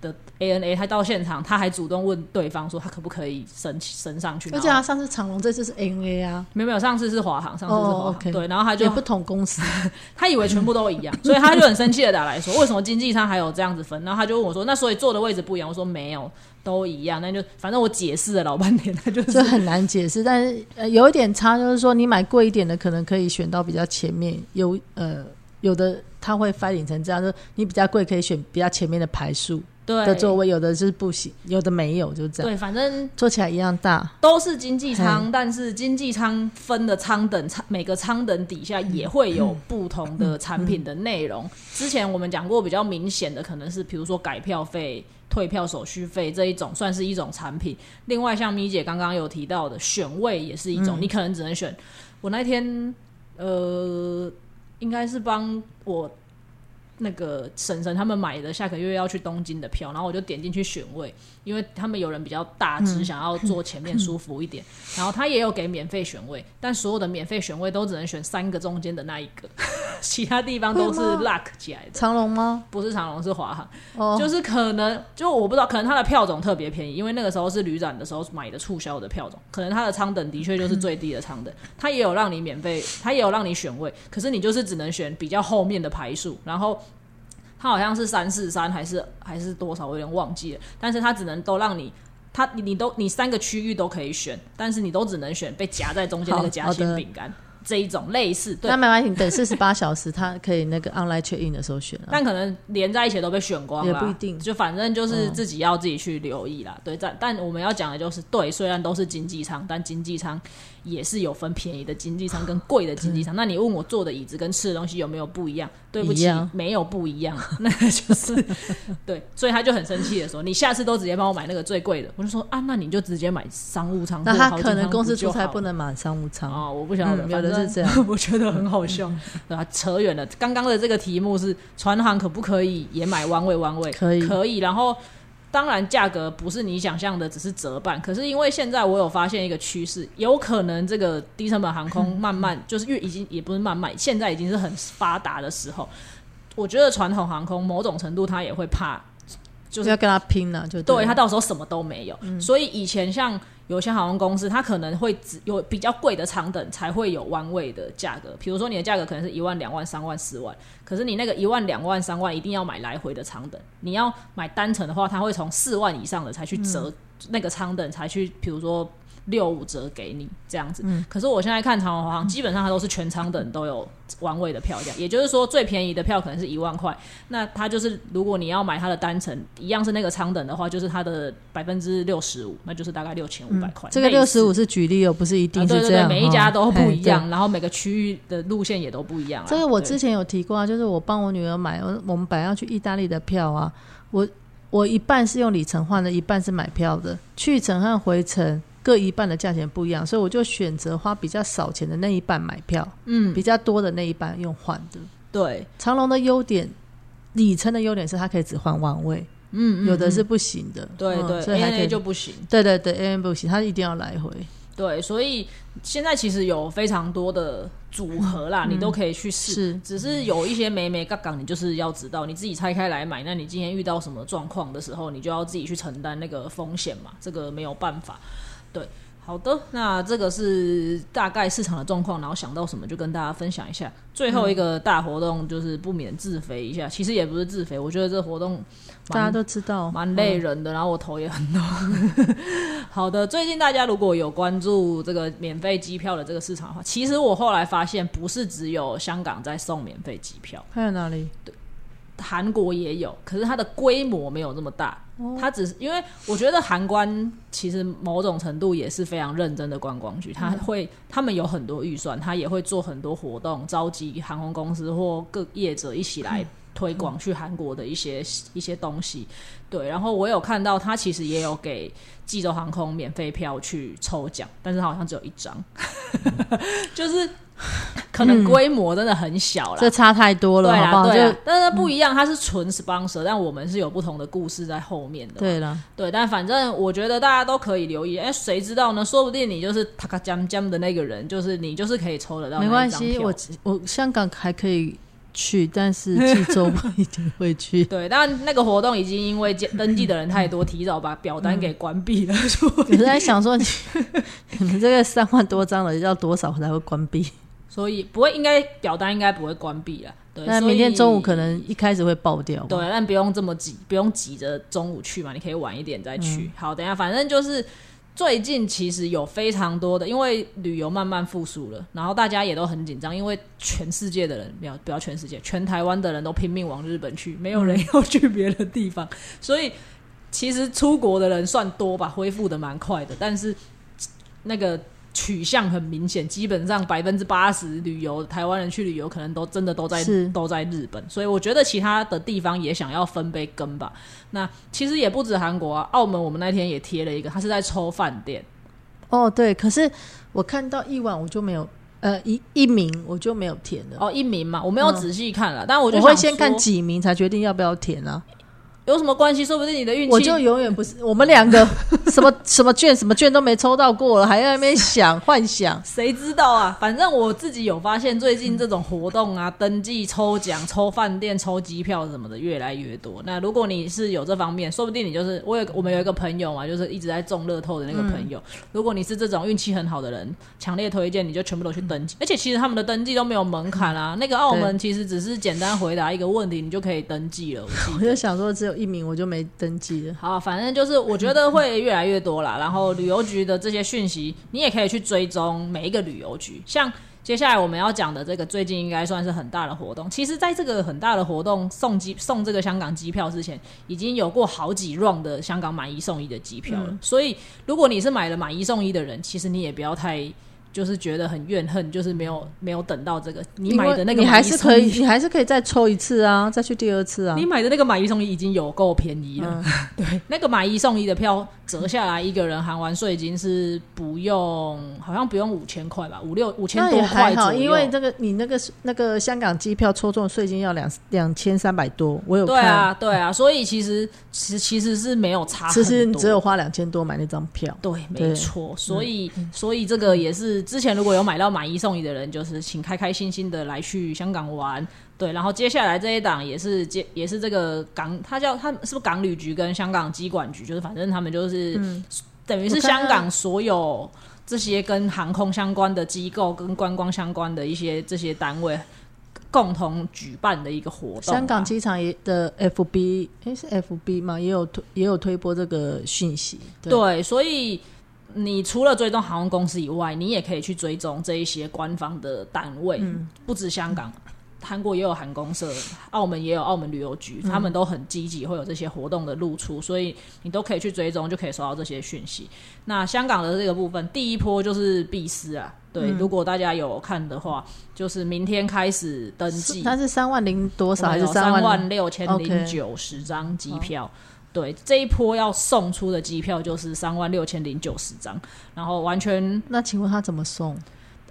[0.00, 4.48] 的 ANA，他到现场，他还主动问对方说他可不可以升升上去。
[4.48, 8.32] 而且他上次长龙，这次是 ANA 啊，没有没有，上次是华航，上次是华航。
[8.32, 9.60] 对，然后他就不同公司，
[10.16, 14.02] 他以为全部都一样，所以他就很生气的打来说，为什么经济舱还有这样子分？
[14.02, 15.68] 然后他就问我说，那所以坐的位置不一样？
[15.68, 17.20] 我说没有，都一样。
[17.20, 20.22] 那就反正我解释了老半天，他就这很难解释。
[20.22, 25.24] 但是呃，有一点差，就是说你买贵一点的，可能可以选到比较前面，有呃
[25.60, 29.62] 有的它会翻领成这样，就你比较贵可以选比较前面的排数。
[29.86, 32.52] 的座位有的是不行，有的没有，就这样。
[32.52, 41.50] 对，反正坐起来一样大，都是经济舱，但是经济舱分的舱等，舱每个舱等底下也会有不同的 产品的内容。
[41.74, 47.74] 之前我们讲过，比较明显的可能是，比如说改票费、退票手续费这一种，算是一种产品。
[48.04, 51.74] 另外，像咪姐刚刚有提到的选位也是一种，你可能只能选。
[52.20, 52.94] 我那天
[53.38, 54.30] 呃，
[54.80, 56.10] 应该是帮我。
[57.02, 61.12] 那个婶婶他们买的下个月要去东京的票，然后我就点进去选位，
[61.44, 64.64] 因为他们有人比较大只，想要坐前面舒服一点。
[64.96, 69.48] 然后他也有给免费选位，但所有的免费选位都只能选三个中间的那一个，
[70.00, 71.90] 其他地方都是 luck 起来的。
[71.92, 72.64] 长龙吗？
[72.70, 74.18] 不是长龙，是华航。
[74.18, 81.52] 就是可能就我不知道，可能他的票种特别便宜，因为那个时候是旅展的时候买的促销的票种，可能他的舱等的确就是最低的舱等。
[81.78, 86.80] 它也有让你免费，他也有让你选位，可是你就是只能选比较后面的排数，然后。
[87.60, 90.60] 它好像是三四三还是还是多少，我有点忘记了。
[90.80, 91.92] 但是它只能都让你，
[92.32, 97.30] 它你你都你三个区域都可以选，但是你都只能选被夹在中间那个夹心饼干
[97.62, 98.58] 这一种类似。
[98.62, 102.00] 那没关系，等四十八小时，它可以那个 online check in 的时候选。
[102.10, 104.38] 但可能连在一起都被选光了，也不一定。
[104.38, 106.80] 就反正就是自己要自己去留意啦。
[106.82, 110.40] 对，但但我们要讲的就是，对，虽然都是经济舱，但经济舱。
[110.84, 113.34] 也是有分便宜的经济舱跟贵的经济舱。
[113.36, 115.68] 那你问我坐的椅子跟吃的东西有没有不一样？
[115.92, 117.36] 对不起，没有不一样。
[117.58, 118.44] 那就是
[119.04, 126.70] 对，所以他就很生气的说：“你下次都直接帮我买那个最贵的。”我就说：“啊，那你就直接买商务舱。”那他可能公司出差不能买商务舱啊？
[126.70, 127.90] 我不晓得，有的是这样。
[128.06, 129.10] 我觉得很好笑，
[129.48, 129.66] 对吧？
[129.72, 130.24] 扯远了。
[130.38, 133.56] 刚刚的这个题目是船行可不可以也买弯位？
[133.56, 134.58] 弯位可以，可以。
[134.58, 134.96] 然后。
[135.52, 138.00] 当然，价格不是你想象的，只是折半。
[138.00, 145.88] 可是因为现在我有发现一个趋势，有可能这个低成本航空慢慢就是越已经也不是慢慢，现在已经是很发达的时候。
[146.54, 149.00] 我觉得传统航空某种程度它也会怕
[149.70, 152.18] 就是要跟他拼了，就对了他到时候什么都没有。
[152.40, 160.54] 所以以前像有些航空公司，他可能会只有比较贵的舱等才会有弯位的价格，比如说你的价格可能是一万、两万、三万、四万，
[160.84, 166.92] 可是你那个一万、两万、三万一定要买来回的舱等，你要买单程的话，他会从四万以上的才去折
[167.28, 168.90] 那个舱等，才去比如说。
[169.26, 173.88] 六五折给你这样子，可是我现在看长荣华航，基本上它都是全舱等都有
[174.20, 176.96] 完位的票价，也就是说最便宜的票可能是一万块，
[177.28, 183.88] 那它就是如果你要买它的单程，一样是那个舱等的话，就是它的百分之六十五，那就是大概六千五百块。
[183.90, 186.08] 这个六十五是举例哦，不是一定啊对对对，是这样。
[186.08, 189.46] 每一家都不一样，然后每个区域的路线也都不一样啊。
[189.48, 193.72] 这个我之前有提过啊，就是我帮我女儿买，我我们本来要去意大利的票啊，
[194.10, 194.26] 我
[194.70, 204.98] 我一半是用里程换的，一半是买票的，去程和回程各一半的价钱不一样，所以我就选择花比较少钱的那一半买票，嗯，比较多的那一半用换的。
[205.30, 206.68] 对，长龙的优点，
[207.34, 212.34] 里程的优点是它可以只换弯位，嗯，嗯有的是嗯不行的，嗯对对所以还可，ANA 以就不行。
[212.48, 214.30] 对对对，A 不行，它一定要来回。
[214.76, 215.46] 对，所以
[215.82, 219.52] 现在其实有非常多的组合啦，你都可以去试。
[219.52, 223.22] 是只是有一些美美杠杠，你就是要知道你自己拆开来买。
[223.22, 228.18] 那你今天遇到什么状况的时候，你就要自己去承担那个风险嘛，这个没有办法。
[228.72, 228.88] 对，
[229.24, 233.92] 好的，那这个是大概市场的状况，然后想到什么就跟大家分享一下。
[234.14, 238.62] 最后一个大活动就是不免自肥一下，其实也不是自肥，我觉得这活动
[239.08, 241.60] 大家都知道，蛮累人的，然后我头也很痛。
[242.90, 251.28] 好的，最近大家如果有关注这个免费机票的这个市场的话，其实我后来发现不是只有香港在送免费机票，还有哪里？
[252.18, 255.02] 韩国也有，可是它的规模没有这么大。
[255.38, 268.20] 它只是因为我觉得韩观其实某种程度也是非常认真的观光局，他会他们有很多预算，他也会做很多活动，召集航空公司或各业者一起来推广去韩国的一些
[268.54, 269.26] 一些东西。
[269.68, 271.92] 对，然后我有看到他其实也有给
[272.26, 275.62] 济州航空免费票去抽奖，但是他好像只有一张，
[276.94, 277.28] 就是
[278.12, 279.80] 可能规模真的很小啦。
[279.80, 281.08] 这差太多了，对啦，好好？
[281.10, 285.34] 对啦，但是不一样，它是纯 sponsor，但我们是有不同的故事在后面的。
[285.38, 288.16] 对了，对，但反正我觉得大家都可以留意。
[288.16, 289.04] 哎，谁知道呢？
[289.04, 294.96] 说不定你就是塔卡江江的那个人，就是你，就是可以抽得到没关系，我我香港还可以
[295.32, 297.84] 去，但是济州不一定会去。
[297.86, 302.34] 对，但那个活动已经因为登记的人太多，提早把表单给关闭了。
[302.34, 303.64] 所我在想说你，
[304.58, 307.26] 你们这个三万多张的要多少才会关闭？
[307.70, 310.12] 所以不会，应该表单应该不会关闭了。
[310.34, 312.64] 对，那明天中午可能一开始会爆掉。
[312.64, 316.42] 对，，但不用这么急，不用急着中午去嘛，你可以晚一点再去。
[316.42, 317.64] 嗯好，等一下，反正就是
[318.16, 329.08] 最近其实有非常多的，因为旅游慢慢复苏了，然后大家也都很紧张，因为全世界的人，不要不要全世界，全台湾的人都拼命往日本去，没有人要去别的地方，
[329.40, 329.70] 所以
[330.32, 333.54] 其实出国的人算多吧，恢复的蛮快的，但是
[334.42, 334.80] 那个。
[335.12, 343.92] 取向很明显，基本上百分之八十旅游台湾人去旅游，可能都真的都在都在日本，所以我觉得其他的地方也想要分杯羹吧。
[344.30, 348.44] 那其实也不止韩国啊，澳门我们那天也贴了一个，他是在抽饭店，
[349.08, 349.90] 哦对，可是
[350.32, 351.68] 我看到一晚我就没有，
[352.00, 353.96] 呃一一名我就没有填了。
[353.98, 358.22] 哦，一名嘛，我没有仔细看了，但我就我会先看几名才决定要不要填啊。
[358.86, 359.44] 有什么关系？
[359.44, 361.66] 说不定你的运气，我就永远不是我们两个
[362.10, 365.80] 什么什么券什么券都没抽到过了，还在那边想幻想。
[365.84, 366.76] 谁知道啊？
[366.80, 373.22] 反正我自己有发现，最近这种活动啊， 登记、抽奖、抽饭店、抽机票什么的越来越多。
[373.24, 378.42] 那如果你是有这方面，说不定你就是我有我们有一个朋友嘛，就是一直在中乐透的那个朋友。
[378.72, 382.16] 如果你是这种运气很好的人，强烈推荐你就全部都去登记。
[382.18, 387.62] 而且其实他们的登记都没有门槛啊，那个澳门其实只是简单回答一个问题，你就可以登记了。
[387.62, 390.14] 我我就想说只有一名我就没登记了。
[390.20, 392.56] 好，反正就是我觉得会越来越多啦。
[392.58, 396.62] 然后旅游局的这些讯息，你也可以去追踪每一个旅游局。
[396.64, 400.08] 像接下来我们要讲的这个，最近应该算是很大的活动。
[400.08, 406.98] 其实，在这个很大的活动送机送这个香港机票之前，已经有过好几 round 的香港买一送一的机票了。
[407.00, 410.30] 所以，如果你是买了买一送一的人，其实你也不要太。
[410.72, 417.36] 就是觉得很怨恨，就是没有没有等到这个你买的那个你还是可以，你还是可以再抽一次啊，再去第二次啊。
[417.36, 417.50] 你。
[417.50, 419.64] 买的那个买一送一已经有够便宜了，
[419.96, 427.60] 对，那个买一送一的票折下来，一个人含完税金是不用，好像不用五千块吧，五六五千那多块左右。
[427.60, 437.76] 因为这个你那个那个香港机票抽中税金要两两千三百多，我有看，对啊，对啊，所以其实其实其实是没有差，其实你只有花两千多买那张票。
[437.82, 444.86] 对，没错，所以所以这个也是就是之前如果有买到买一送一的人，就是请开开心心的来去香港玩。
[445.16, 451.78] 对，然后接下来这一档也是接也是这个港，他叫他是不是港旅局跟香港机管局，就是反正他们就是、
[452.46, 454.10] 等于是香港所有
[454.46, 458.78] 这些跟航空相关的机构跟观光相关的一些这些单位
[459.50, 461.32] 共同举办的一个活动吧。
[461.32, 464.40] 香港机场也的 FB，诶是 FB 吗？
[464.40, 466.58] 也有推也有推播这个讯息。
[466.80, 467.78] 對，对，所以
[468.34, 474.12] 你除了追踪航空公司以外，你也可以去追踪这一些官方的单位，嗯不止香港。
[474.62, 475.72] 韩国也有韩公社，
[476.10, 482.46] 澳门也有澳门旅游局，嗯他们都很积极，会有这些活动的露出，所以你都可以去追踪，就可以收到这些讯息。
[482.84, 487.64] 那香港的这个部分，第一波就是必思啊，对，嗯如果大家有看的话，
[487.94, 491.88] 就是明天开始登记，它是三万零多少还是三万？
[491.88, 494.10] 六千零九十张机票。
[494.52, 498.40] 对，这一波要送出的机票就是三万六千零九十张，
[498.74, 500.76] 然后完全那请问他怎么送？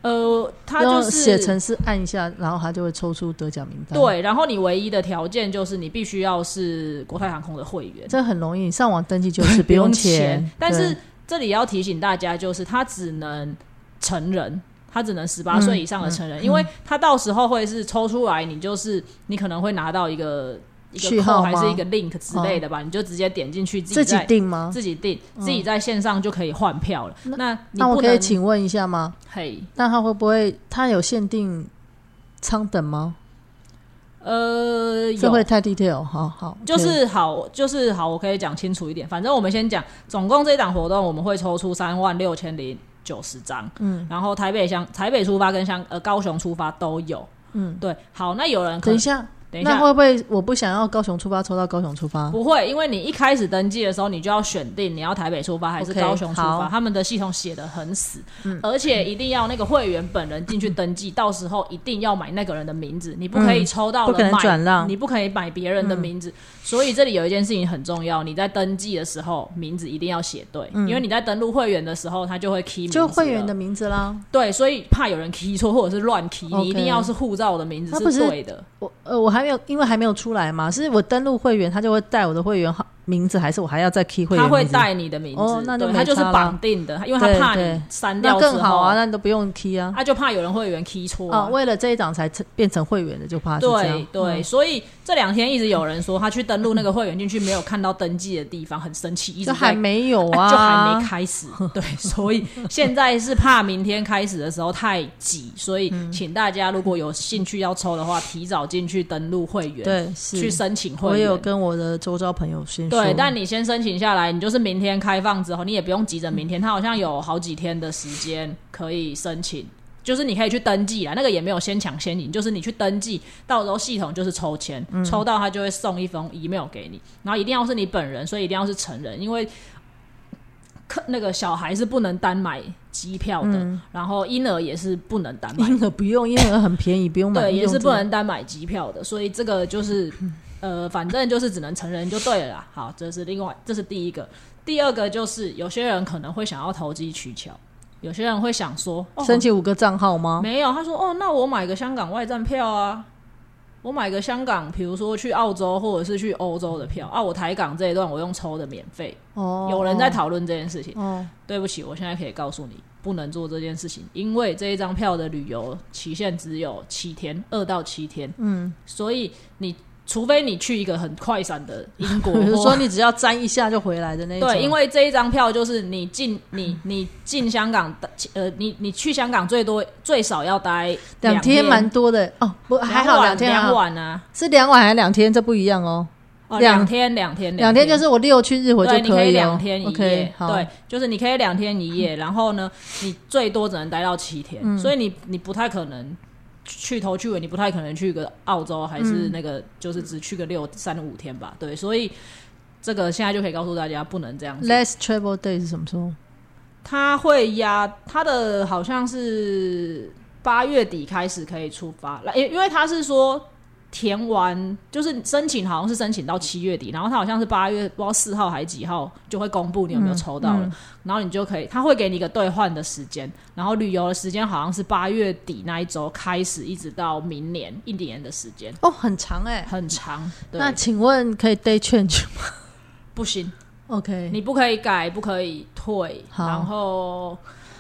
[0.01, 10.49] 呃，他就是写程式按一下，然后他就会抽出得奖名单。，对，然后你唯一的条件就是你必须要是国泰航空的会员，这很容易，你上网登记就是不用钱。
[10.58, 13.53] 但是对这里要提醒大家，就是他只能
[13.99, 20.58] 成人，他只能十八岁以上的成人，因为他到时候会是抽出来，你就是你可能会拿到一个
[20.91, 24.69] 一个序号还是一个 link 之类的吧，你就直接点进去自自己在定吗？
[24.73, 27.15] 自己订，自己在线上就可以换票了。
[27.23, 29.13] 那你那我可以请问一下吗？
[29.30, 31.67] 嘿，那他会不会他有限定
[32.41, 33.15] 舱等吗？
[34.21, 36.04] 呃，有这会太 detail。
[36.04, 39.08] 好好，就是好，就是好，我可以讲清楚一点。
[39.08, 47.95] 反正我们先讲，总共这一档活动我们会抽出三万六千零九十张，嗯，然后台北香台北出发跟香呃高雄出发都有，嗯，对。
[48.12, 49.71] 好，那有人等一下，等一下。
[49.71, 52.29] 那会不会我不想要高雄出发，抽到高雄出发？
[52.29, 56.67] 不会，因为你一开始登记的时候，你就要选定你要台北出发还是高雄出发好。
[56.69, 58.19] 他们的系统写的很死，
[58.62, 64.88] 而且一定要那个会员本人进去登记，到时候一定要买那个人的名字，你不可以抽到了不可能买转让。
[64.88, 66.33] 你不可以买别人的名字。
[66.63, 74.15] 所以这里有一件事情很重要，你在登记的时候名字一定要写对，因为你在登录会员的时候，他就会 key 就会员的名字啦。
[74.31, 78.63] 对，所以怕有人 key 错或者是乱 key，OK 你一定要是护照的名字是对的。
[78.77, 84.43] 我呃，我还还没有，因为还没有出来嘛，是我登录会员，他就会带我的会员号名字，还是我还要再 key 会员？
[84.45, 89.91] 他会带你的名字，哦那就对他就是绑定的，因为他怕你删掉更好啊，那你都不用 key 啊。
[89.95, 91.47] 他就怕有人会员 key 错哦，啊。
[91.47, 94.07] 为了这一档才成变成会员的，就怕是对。
[94.11, 101.47] 对，嗯所以这两天一直有人说他去登录那个会员进去没有看到登记的地方，很生气，一直还没有啊啊，就还没开始。
[101.73, 111.39] 对，所以现在是怕明天开始的时候太挤，所以嗯请大家如果有兴趣要抽的话，提早进去登录会员，对，去申请会员我也有。
[111.39, 119.65] 跟我的周遭朋友先说，对，但你先申请下来，你就是明天开放之后，你也不用急着明天，它好像有好几天的时间可以申请，
[120.03, 129.47] 就是你可以去登记啦，那个也没有先抢先赢，就是你去登记，到时候系统就是抽签，抽到他就会送一封 email 给你，然后一定要是你本人，所以一定要是成人，因为
[130.88, 135.67] 客那个小孩是不能单买机票的，然后婴儿也是不能单买。
[135.67, 140.12] 婴儿不用，婴儿很便宜，不用买，对，也是不能单买机票的，所以这个就是
[140.61, 142.67] 呃，反正就是只能成人就对了啦。
[142.73, 144.27] 好，这是另外，这是第一个。
[144.65, 147.51] 第二个就是有些人可能会想要投机取巧，
[148.01, 150.41] 有些人会想说，哦，申请五个账号吗？
[150.43, 153.03] 没有，他说哦，那我买个香港外站票啊，
[153.81, 159.17] 我买个香港，比如说去澳洲或者是去欧洲的票啊，我台港这一段我用抽的免费。
[159.33, 168.31] 哦，有人在讨论这件事情，哦，对不起，我现在可以告诉你，不能做这件事情，因为这一张票的旅游期限只有七天，二到七天。
[168.37, 169.75] 嗯，所以你
[170.09, 182.33] 除非你去一个很快闪的英国， 比如说你只要沾一下就回来的那一种，对，因为这一张票就是你进你你进香港的，呃，你你去香港最多最少要待两天，蛮多的。
[182.39, 185.31] 哦，不还好两天两晚啊，是两晚还是两天？
[185.31, 186.07] 这不一样哦，
[186.47, 187.87] 哦，两两天两天两天。
[187.87, 190.33] 就是我六去日回就对，你可以两天一夜。
[190.39, 192.71] 对，就是你可以两天一夜，然后呢，
[193.03, 194.75] 你最多只能待到七天，嗯。
[194.79, 196.17] 所以你你不太可能
[196.77, 202.12] 去头去尾，你不太可能去个澳洲，还嗯是那个、就是只去个六三五天吧，对，所以
[202.82, 204.67] 这个现在就可以告诉大家不能这样子。
[204.67, 206.12] Less travel day 是什么时候？
[206.84, 213.49] 他会压他的好像是八月底开始可以出发，来，因因为他是说
[213.91, 220.71] 填完就是申请好像是申请到七月底，然后他好像是八月不知道四号还是几号就会公布你有没有抽到了，
[221.04, 229.65] 然后你就可以他会给你一个兑换的时间，然后旅游的时间好像是八月底那一周开始，一直到明年一年的时间，哦，很长哎。
[229.67, 230.31] 很长。
[230.52, 232.42] 对，那请问可以 day change 吗
[233.15, 233.52] 不行
[233.87, 237.37] ，？OK，你不可以改，不可以退，然后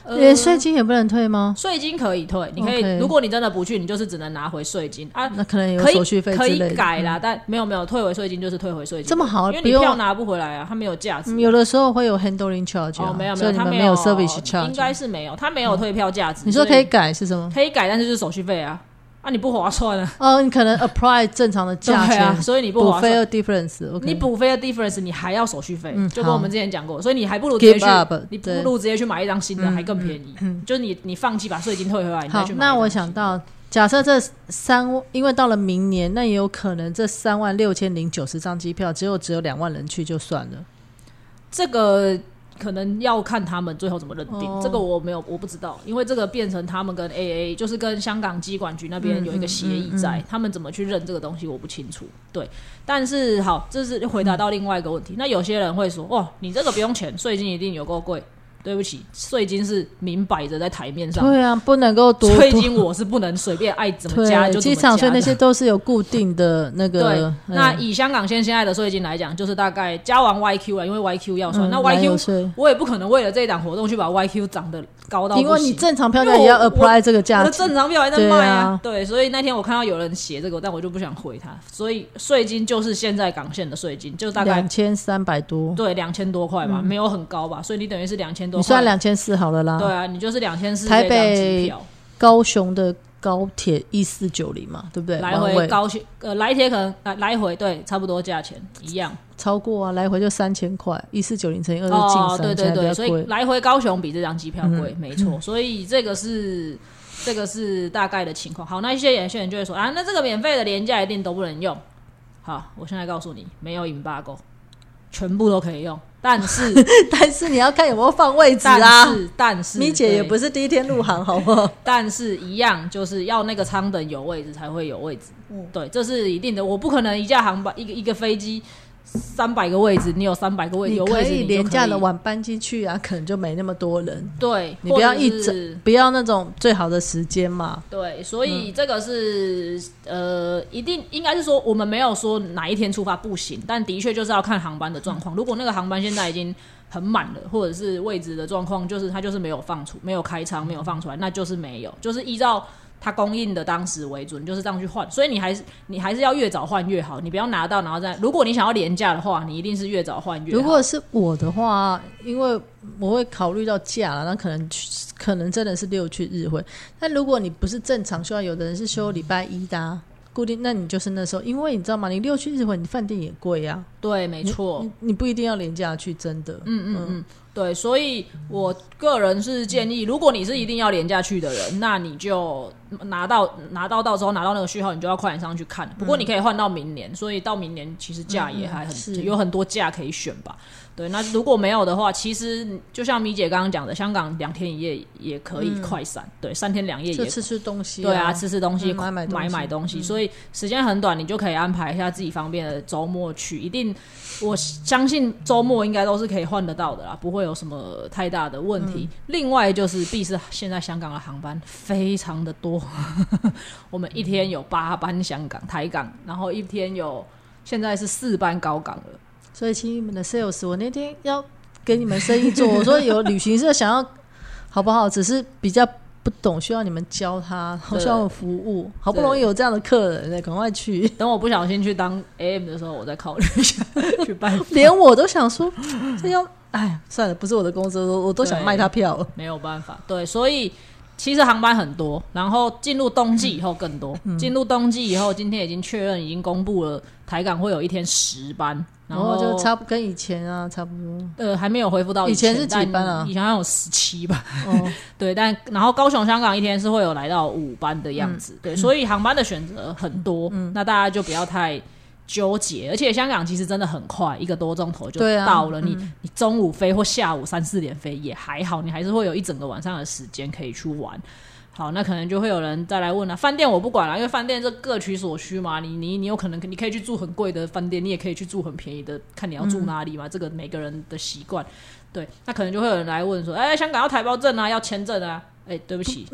[0.09, 1.53] 呃连税金也不能退吗？
[1.57, 5.29] 税金可以退，你可以如果你真的不去，你就是只能拿回税金啊。
[5.35, 6.59] 那可能有手续费可以。
[6.75, 11.31] 改啦，但没有没有退回税金就是退回税金，这么好因为你票拿不回来啊，它没有价值。
[11.31, 14.73] 嗯有的时候会有 handling charge，没有没有，它没有 service charge 应。
[14.73, 16.41] 该是没有，它没有退票价值。
[16.45, 17.51] 你说可以改是什么？
[17.53, 18.79] 可以改，但是就是手续费啊，
[19.21, 23.11] 啊你不划算啊，哦，你可能 apply 正常的价钱， 所以你不补划算。
[23.11, 23.91] fair difference。
[23.93, 30.33] OK，你补费的 difference，你还要手续费，嗯就跟我们之前讲过，所以你还不如直接去 up，，你不如直接去买一张新的，还更便宜。
[30.39, 33.39] 嗯就是你你放弃把税金退回来，你再好去，买那我想到，
[33.69, 34.17] 假设这
[34.47, 40.57] 三，因为到了明年，那也有可能这三万六千零九十张机票，只有只有两万人去就算了。
[41.51, 42.17] 这个
[42.59, 52.05] 可能要看他们最后怎么认定，哦这个我没有我不知道，因为这个变成他们跟 AA 就是跟香港机管局那边有一个协议在，他们怎么去认这个东西我不清楚。
[52.31, 52.47] 对，
[52.85, 55.15] 但是好，这是回答到另外一个问题。
[55.17, 58.21] 那有些人会说，哇，你这个不用钱，税金一定有够贵。
[58.63, 67.01] 对不起，税金是明摆着在台面上，对啊，不能够多多税金我是不能随便爱怎么加就怎么机场税那些都是有固定的那个。
[67.01, 71.69] 对，嗯那以香港现现在的税金来讲，就是大概加完 YQ 了，因为 YQ 要算。
[71.69, 77.45] 那 YQ 税我也不可能为了这一档活动去把 YQ 涨得高到因为你正常票价也要 apply 这个价我。
[77.45, 81.57] 的正常票还在卖啊对，所以那天我看到有人写这个，但我就不想回他。
[81.71, 89.77] 所以税金就是现在港线的税金，就大概两千三百多，对两千多块吧，没有很高吧，所以你等于是两千你算两千四好了啦。
[89.77, 91.73] 对啊，你就是两千四台北
[92.17, 95.19] 高雄的高铁一四九零嘛，对不对？
[95.19, 99.15] 来回高雄呃来铁可能来来回对差不多价钱一样。
[99.37, 102.93] 超过啊，来回就三千块，一四九零乘以二是近哦，三，对对对，现在比较贵。
[102.93, 105.39] 所以来回高雄比这张机票贵，没错。
[105.39, 106.77] 所以这个是
[107.23, 108.67] 这个是大概的情况。
[108.67, 111.77] 好，那一些有些人就会说啊，那这个免费的廉价一定都不能用。
[112.41, 114.37] 好，我现在告诉你，没有引 g o，
[115.09, 115.97] 全部都可以用。
[116.21, 116.73] 但是，
[117.09, 119.05] 但是你要看有没有放位置但啊。
[119.05, 121.71] 是，但是，咪姐也不是，是第一天入行，好不好？
[121.83, 125.27] 但是一样，就是要那个舱等有位置才会有位置。
[125.49, 126.63] 嗯对，这是一定的。
[126.63, 128.61] 我不可能一架航班一个一个飞机
[129.11, 134.29] 三百个位置，你有三百个位你可有位置，廉价的晚班机去啊，可能就没那么多人。
[134.39, 137.83] 对，你不要一整，不要那种最好的时间嘛。
[137.89, 145.35] 对，所以这个是、呃，一定应该是说，我们没有说哪一天出发不行，但的确就是要看航班的状况。
[145.35, 146.53] 如果那个航班现在已经
[146.87, 152.63] 很满了，或者是位置的状况，就是它就是没有放出、没有开仓、没有放出来，那就是没有，就是依照
[153.01, 155.09] 它供应的当时为准，就是这样去换。
[155.09, 158.15] 所以你还是你还是要越早换越好，你不要拿到然后再。
[158.21, 160.57] 如果你想要廉价的话，你一定是越早换越好。
[160.57, 162.59] 如果是我的话，因为
[162.99, 164.87] 我会考虑到价了，那可能去
[165.17, 166.63] 可能真的是六去日会。
[166.99, 170.01] 但如果你不是正常休啊，有的人是休礼拜一的、啊，
[170.33, 172.09] 固定，那你就是那时候，因为你知道吗？
[172.09, 174.81] 你六去日会，你饭店也贵啊，对，没错。
[174.83, 176.53] 你你不一定要廉价去，真的。
[176.65, 182.71] 嗯嗯嗯，对，所以我个人是建议，如果你是一定要廉价去的人，那你就
[183.03, 185.89] 拿到拿到到时候拿到那个序号，你就要快点上去看。
[185.97, 190.55] 不过你可以换到明年，所以到明年其实价也还很、是有很多价可以选吧。
[190.95, 203.61] 对，那如果没有的话，其实就像米姐刚刚讲的，香港两天一夜也可以快闪，对，三天两夜也就吃吃东西、对啊，吃吃东西，嗯买买东西买买东西，所以时间很短，你就可以安排一下自己方便的周末去。
[203.61, 203.95] 一定，
[204.41, 209.07] 我相信周末应该都是可以换得到的啦，不会有什么太大的问题。
[209.27, 212.81] 另外就是，必是现在香港的航班非常的多，
[213.89, 217.25] 我们一天有八班香港台港，然后一天有
[217.63, 219.03] 现在是四班高港了。
[219.53, 221.43] 所以，请你们的 sales，我那天要
[221.83, 224.09] 给你们生意做，我说有旅行社想要，
[224.69, 225.09] 好不好？
[225.09, 225.85] 只是比较
[226.21, 231.07] 不懂，需要你们教他，需要服务，好不容易有这样的客人，赶快去。
[231.09, 233.83] 等我不小心去当 AM 的时候，我再考虑一下
[234.25, 234.59] 去办。
[234.71, 235.71] 连我都想说，
[236.21, 239.25] 这要哎，算了，不是我的公司，我我都想卖他票。
[239.35, 240.71] 没有办法，对，所以
[241.17, 244.15] 其实航班很多，然后进入冬季以后更多。
[244.25, 251.29] 嗯进入冬季以后，今天已经确认，已经公布了台港会有一天十班，然后就差不跟以前啊差不多。
[251.37, 261.81] 呃还没有恢复到以前是几班啊以前好像有十七吧，哦， 对，但然后高雄、香港一天是会有来到五班的样嗯子，对，所以航班的选择很多，那大家就不要太。
[262.31, 265.81] 纠结，而且香港其实真的很快，一个多钟头就到了。
[265.81, 271.19] 你你中午飞或下午三四点飞也还好，你还是会有一整个晚上的时间可以去玩。
[271.79, 275.79] 好，那可能就会有人再来问了、饭店我不管了，因为饭店这各取所需嘛。
[275.79, 280.27] 你你你有可能你可以去住很贵的饭店，你也可以去住很便宜的，看你要住哪里嘛。
[280.27, 281.65] 这个每个人的习惯。
[282.11, 285.41] 对，那可能就会有人来问说，哎、香港要台胞证啊，要签证啊。
[285.69, 286.27] 哎、对不起，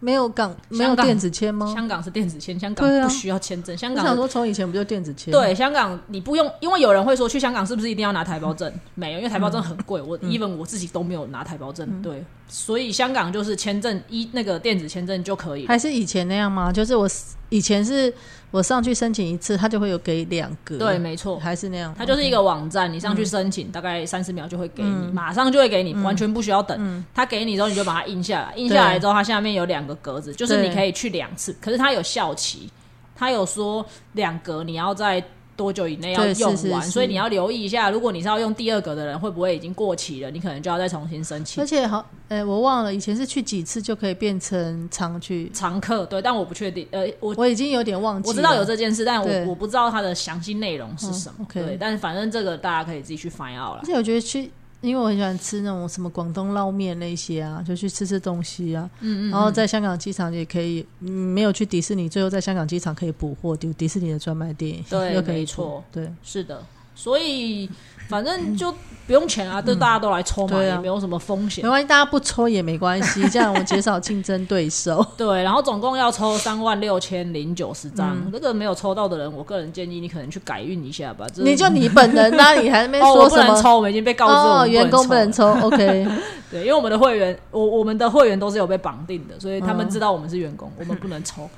[0.00, 1.72] 没有港没有电子签吗？
[1.74, 3.76] 香港是电子签，香港不需要签证。
[3.76, 5.30] 香港的想说从以前不就电子签？
[5.30, 8.72] 对香港你不用，因为有人会说去香港是不是一定要拿台胞证？
[8.96, 12.02] 没有，因为台胞证很贵，我 even 我自己都没有拿台胞证。
[12.02, 15.68] 对，所以香港就是签证一那个电子签证就可以了。
[15.68, 16.72] 还是以前那样吗？
[16.72, 17.08] 就是我
[17.50, 18.12] 以前是
[18.50, 21.38] 我上去申请一次，他就会有给两个，对，，没错。
[21.38, 21.94] 还是那样。
[21.96, 25.08] 它就是一个网站，你上去申请，大概三十秒就会给嗯。
[25.08, 27.04] 你，马上就会给你，完全不需要等。
[27.14, 32.68] 他给你之后，你就把它印下来，印下来之后，它下面有两个格子，就是你可以去两次，可是它有效期，
[33.14, 35.22] 它有说两格你要在
[35.60, 40.30] 多久以内要用完，是是所以你要留意一下，如果你是要用第二个的人，会不会已经过期了？
[40.30, 41.66] 你可能就要再重新申请而。
[41.66, 48.30] 且好，哎、我忘了以前是去几次就可以变成常去，常客对，但我不确定，呃，我我已经有点忘记了。
[48.30, 51.46] 我知道有这件事，但我我不知道它的详细内容是什么。
[51.52, 53.84] 对，但是反正这个大家可以自己去 find out 了而。
[53.84, 54.50] 且我觉得去，
[54.80, 58.88] 因为我很喜欢吃那种什么广东捞面那些啊，就去吃吃东西啊。
[59.00, 65.84] 嗯嗯然后在香港机场也可以，嗯，没有去迪士尼，最后在香港机场可以补货，就迪士尼的专卖店，对又可以没错。
[65.92, 66.64] 对，是的，
[66.94, 67.68] 所以
[68.10, 68.74] 反正就
[69.06, 71.68] 不用钱啊，就大家都来抽嘛，也没有什么风险没。
[71.70, 75.04] 关系，大家不抽也没关系，这样我们减少竞争对手。
[75.16, 81.24] 对，然后总共要抽三万六千零九十张，嗯这个没有抽到的人，我个人建议你可能去改运一下吧。
[81.32, 83.46] 这你就你本人呐、你还在那边 哦，我说什么？
[83.46, 86.06] 不能抽，我们已经被告知了哦，员工不能抽， OK，
[86.50, 91.48] 对，因为我们的会员，我我们的会员都是有被绑定的，所以他们嗯知道我们是员工，我们不能抽。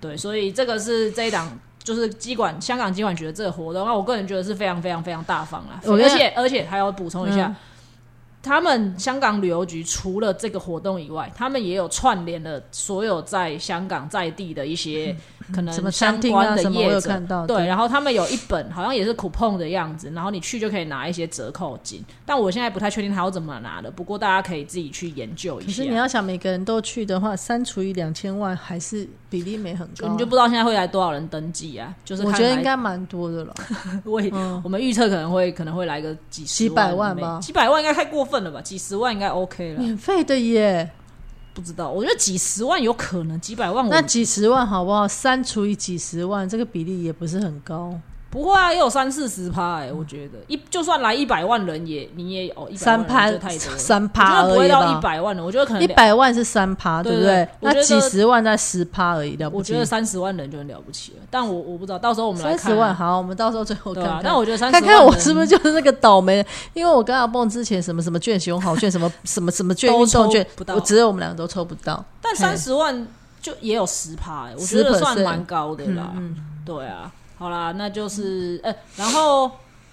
[0.00, 1.58] 对，所以这个是这一档。
[1.88, 5.80] 就是机管香港机管局的这个活动，那我个人觉得是非常非常非常大方啦。
[5.86, 7.56] 而且而且还要补充一下，嗯
[8.40, 15.14] 他们香港旅游局除了这个活动以外，他们也有串联了所有在香港在地的一些
[15.52, 16.94] 可能什么相关的啊什么，我业者。
[16.94, 17.46] 有看到。
[17.46, 25.66] 对，然后他们有一本好像也是 coupon 的样子，然后你去就可以拿一些折扣金，但我现在不太确定他要怎么拿的，不过大家可以自己去研究一下。
[25.66, 30.12] 可是你要想每个人都去的话，三除以两千万还是比例没很高啊。
[30.12, 31.94] 你就不知道现在会来多少人登记啊？
[32.04, 33.54] 就是我觉得应该蛮多的了。
[34.04, 38.60] 我嗯我们预测可能会可能会来个几十几百万吧几百万应该太过分了吧？
[38.60, 40.90] 几十万应该 OK 了，免费的耶，
[41.58, 45.08] 不知道，我觉得几十万有可能，几百万那几十万好不好？
[45.08, 47.92] 三除以几十万，这个比例也不是很高。
[48.30, 57.48] 不会啊，也有三四十趴哎，我觉得一就算来一百万人也你也哦一百三趴三趴我觉得不会到一百万人，我觉得可能一百万是三趴，对不对？
[57.60, 59.80] 那几十万在十趴而已，了不起我觉。
[59.80, 64.20] 得三十万人就很了不起了，但我我不知道，到时候我们来三十万，好，我们到时候最后看看。
[64.22, 72.04] 但我觉得三十看看我是不是就是那个倒霉，因为我跟阿蹦之前什么什么券、熊好券、什么什么什么券、都运动券我只有我们两个都抽不到。
[72.20, 73.06] 但三十万
[73.40, 76.12] 就也有十趴，欸我觉得算蛮高的啦。
[76.14, 79.50] 嗯对啊，好啦，那就是呃，然后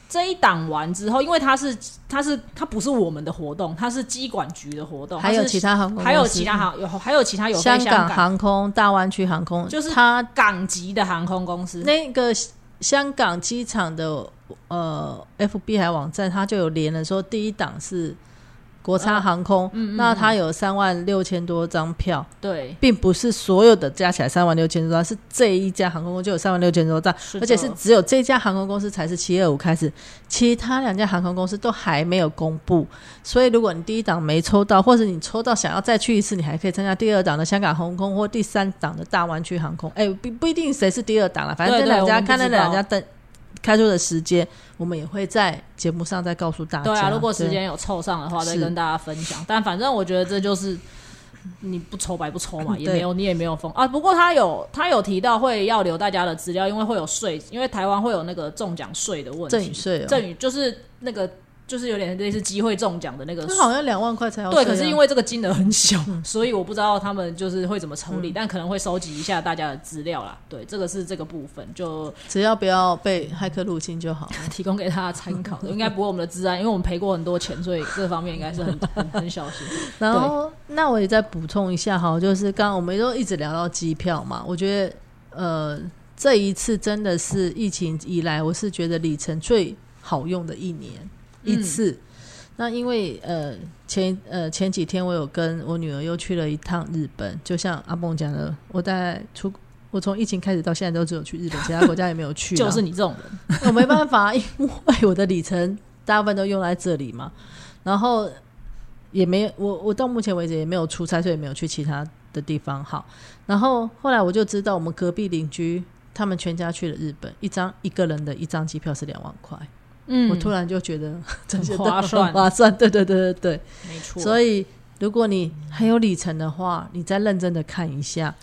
[0.09, 1.77] 这一档完之后，因为它是
[2.09, 8.09] 它是它不是我们的活动，它是机管局的活动，还有它是其他航空公司，还有其他航有还有其他有飞香港香港。
[8.15, 11.83] 航空、大湾区航空，就是它港籍的航空公司。
[11.83, 12.33] 那个
[12.81, 14.27] 香港机场的
[14.67, 18.15] 呃 FB 还网站，它就有连了说第一档是
[18.85, 27.11] 国差航空，嗯那它有三万六千多张票，对，并不是所有的加起来三万六千多张，是这一家航空公司就有三万六千多张，
[27.41, 29.91] 而且是只有这家航空公司才是七二五开始，
[30.27, 32.85] 其他两家航空公司都还没有公布。
[33.23, 39.91] 所以如果你第一档没抽到，或者你抽到想要再去一次，你还可以参加第二档的香港航空或第三档的大湾区航空。
[39.95, 43.01] 哎，不不一定谁是第二档了，反正这两家看那两家登
[43.61, 44.47] 开出的时间，
[44.77, 46.83] 我们也会在节目上再告诉大家。
[46.83, 49.43] 对啊，如果时间有凑上的话，再跟大家分享。
[49.47, 50.77] 但反正我觉得这就是
[51.61, 53.87] 你不抽白不抽嘛， 也没有你也没有封啊。
[53.87, 59.49] 不过他有他有提到会要留大家的资料，因为会有税，因为台湾会有那个中奖税的问题。
[59.49, 61.29] 赠与税哦，赠与就是那个
[61.67, 70.37] 就是有点类似机会中奖的那个那好像两万块才要对，可是因为这个金额很小，所以我不知道他们就是会怎么处理，但可能会收集一下大家的资料啦。
[70.47, 74.29] 对，这个是这个部分，就只要不要被骇客入侵就好。
[74.51, 75.69] 提供给大家参考的。
[75.69, 79.65] 应该不会我们的治安，因为我们赔过很多钱，所以这方面应该是很 很很小心。
[79.97, 84.95] 然后，那我也再补充一下哈，就是刚刚我们都一直聊到机票嘛，我觉得
[85.31, 85.79] 呃，
[86.15, 90.91] 这一次真的是疫情以来，我是觉得里程最好用的一年、
[91.45, 91.97] 一次。
[92.57, 93.53] 那因为呃
[93.85, 99.51] 前呃前几天我有跟我女儿又去了一趟日本，就像阿梦讲的，我在出
[99.91, 102.55] 我从疫情开始到现在都只有去日本，其他国家也没有去。
[102.55, 103.13] 就是你这种
[103.47, 107.31] 人，我没办法，因为我的里程大部分都用在这里嘛，
[107.83, 108.29] 然后
[109.11, 112.81] 也没有我我到目前为止也没有出差，所以没有去其他的地方。
[112.83, 113.05] 好，
[113.45, 115.83] 然后后来我就知道我们隔壁邻居
[116.13, 119.57] 他们全家去了日本，一张一个人的一张机票是两万块，
[120.07, 120.29] 嗯。
[120.29, 121.13] 我突然就觉得
[121.47, 122.25] 这些都划算。
[122.25, 124.65] 很划算，对对对对对，没错，所以
[124.99, 128.33] 如果你很有里程的话，你再认真的看一下，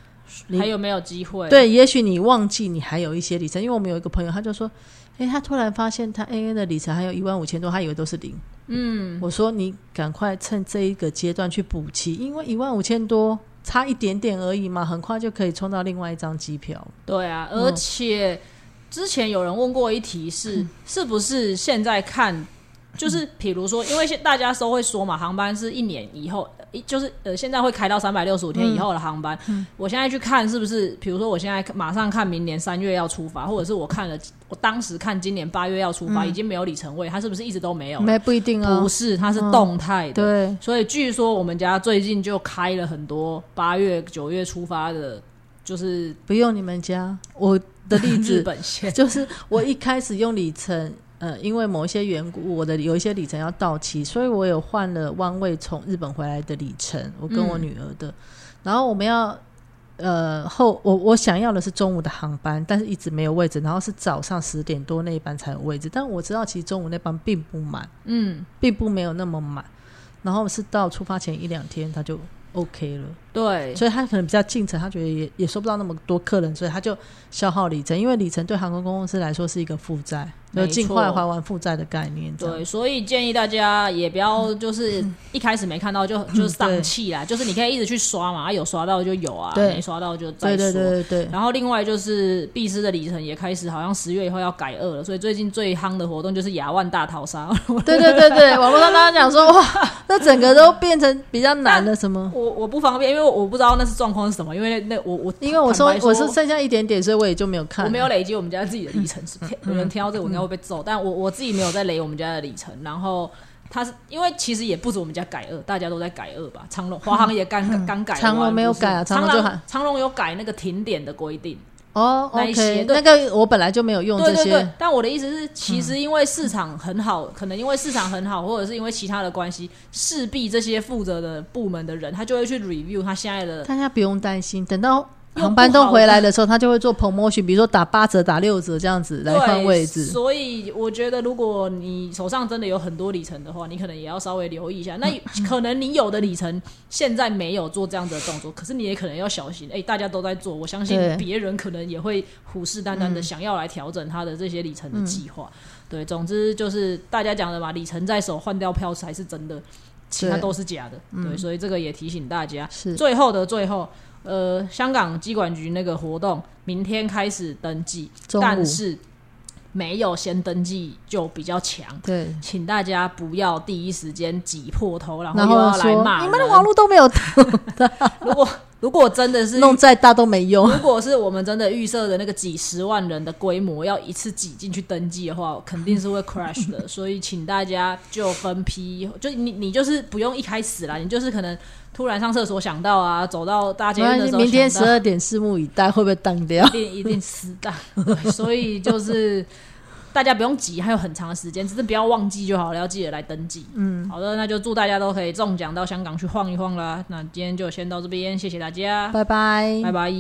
[0.49, 1.49] 你还有没有机会？
[1.49, 4.71] 对，也许你忘记你还有一些里程，因为我们有一个朋友，他就说，
[5.19, 8.35] 哎，他突然发现他 AA 的里程还有一万五千多，他以为都是零。
[8.69, 16.87] 嗯，我说你赶快趁这一个阶段去补齐，因为一万五千多差一点点而已嘛，很快就可以冲到另外一张机票。
[17.05, 18.41] 对啊，而且
[18.93, 22.47] 之前有人问过一题是，是不是现在看，
[22.95, 29.37] 就是比如说，因为现大家都会说嘛，航班是一年以后，一就是呃，现在会开到三百六十五天以后的航班。
[29.79, 34.19] 我现在去看是不是，比如说我现在马上看明年三月要出发，或者是我看了，
[34.51, 38.01] 我当时看今年八月要出发，已经没有里程位，它是不是一直都没有？
[38.01, 38.79] 没不一定啊。
[38.79, 40.23] 不，是，它是动态的。
[40.23, 45.23] 对，所以据说我们家最近就开了很多八月、九月出发的，
[45.65, 47.59] 就是不用你们家，我
[47.89, 48.91] 的例子 本线。
[48.95, 58.13] 就是我一开始用里程，呃，因为某一些缘故，我的有一些里程要到期，所以我有换了弯位从日本回来的里程，我跟我女儿的。
[58.63, 59.37] 然后我们要，
[59.97, 65.89] 呃，后我我想要的是中午的航班，但是一直没有位置，然后是早上十点多那一班才有位置。
[65.93, 69.65] 但我知道其实中午那班并不满，嗯，并不没有那么满。
[70.23, 72.17] 然后是到出发前一两天，他就
[72.53, 73.05] OK 了。
[73.33, 76.97] 对，所以他可能比较进程，他觉得也也收不到那么多客人，所以他就
[77.31, 82.33] 消耗里程，因为里程对航空公司来说是一个负债，没错就尽快还完负债的概念。
[82.37, 90.57] 对，所以建议大家也不要就是一开始没看到就 就丧气啦，就是你可以一直去刷嘛，啊有刷到就有啊，对没刷到就再说。
[90.57, 97.49] 对对对对对，然后另外就是碧斯的里程也开始好像十月以后要改二了，所以最近最夯的活动就是亚万大逃杀。
[97.85, 99.65] 对对对对，网络上大家讲说哇，
[100.07, 102.31] 那整个都变成比较难了什么？
[102.35, 107.87] 我我不方便，因为我不知道那是状况是什么，因为那我我因为我说我是剩下一点点，所以我也就没有看。
[107.87, 112.75] 我没有累积我们家自己的里程，是有人听到这个我应该会被揍，但我我自己没有在累我们家的里程。
[112.83, 113.31] 然后
[113.71, 116.67] 他是因为其实也不止我们家改二，大家都在改二吧。
[116.69, 121.59] 长隆、华航也刚刚改完，长隆没有改啊长长隆就长隆有改那个停点的规定。
[121.95, 140.05] 哦那一些，OK，对那个我本来就没有用这些对对对，，但我的意思是，其实因为市场很好，可能因为市场很好，或者是因为其他的关系，势必这些负责的部门的人，他就会去 review 他现在的大家不用担心，等到又航班都回来的时候，他就会做 promotion，比如说打八折、打六折这样子来换位置。
[140.05, 144.97] 所以我觉得，如果你手上真的有很多里程的话，你可能也要稍微留意一下。
[144.99, 145.09] 那
[145.49, 146.61] 可能你有的里程
[146.91, 149.71] 现在没有做这样子的动作，可是你也可能要小心。
[149.73, 155.51] 哎、大家都在做，我相信别人可能也会虎视眈眈的想要来调整他的这些里程的计划。
[155.89, 159.61] 对，总之就是大家讲的嘛，里程在手，换掉票才是真的，
[160.11, 160.99] 其他都是假的。
[161.23, 162.69] 对，所以这个也提醒大家。
[162.71, 163.89] 是最后的最后，
[164.25, 168.11] 呃，香港机管局那个活动明天开始登记，
[168.41, 168.97] 但是
[169.73, 177.11] 没有先登记就比较强，对，请大家不要第一时间挤破头，然后又要来骂你们的人网络都没有
[178.21, 178.49] 如果
[178.81, 180.69] 如果真的是弄再大都没用。
[180.69, 186.87] 如果是我们真的预设的那个几十万人的规模，要一次挤进去登记的话，肯定是会 crash 的。
[186.89, 191.57] 所以请大家就分批，就你你就是不用一开始啦，你就是可能
[191.95, 196.71] 突然上厕所想到啊，走到大街明天十二点拭目以待，会不会当掉 一？
[196.71, 197.73] 定一定死的。
[198.05, 199.45] 对， 所以就是
[200.13, 203.67] 大家不用急，还有很长的时间，只是不要忘记就好了，要记得来登记。
[203.75, 207.05] 嗯，好的，那就祝大家都可以中奖到香港去晃一晃啦。
[207.09, 210.13] 那今天就先到这边，谢谢大家，拜拜拜拜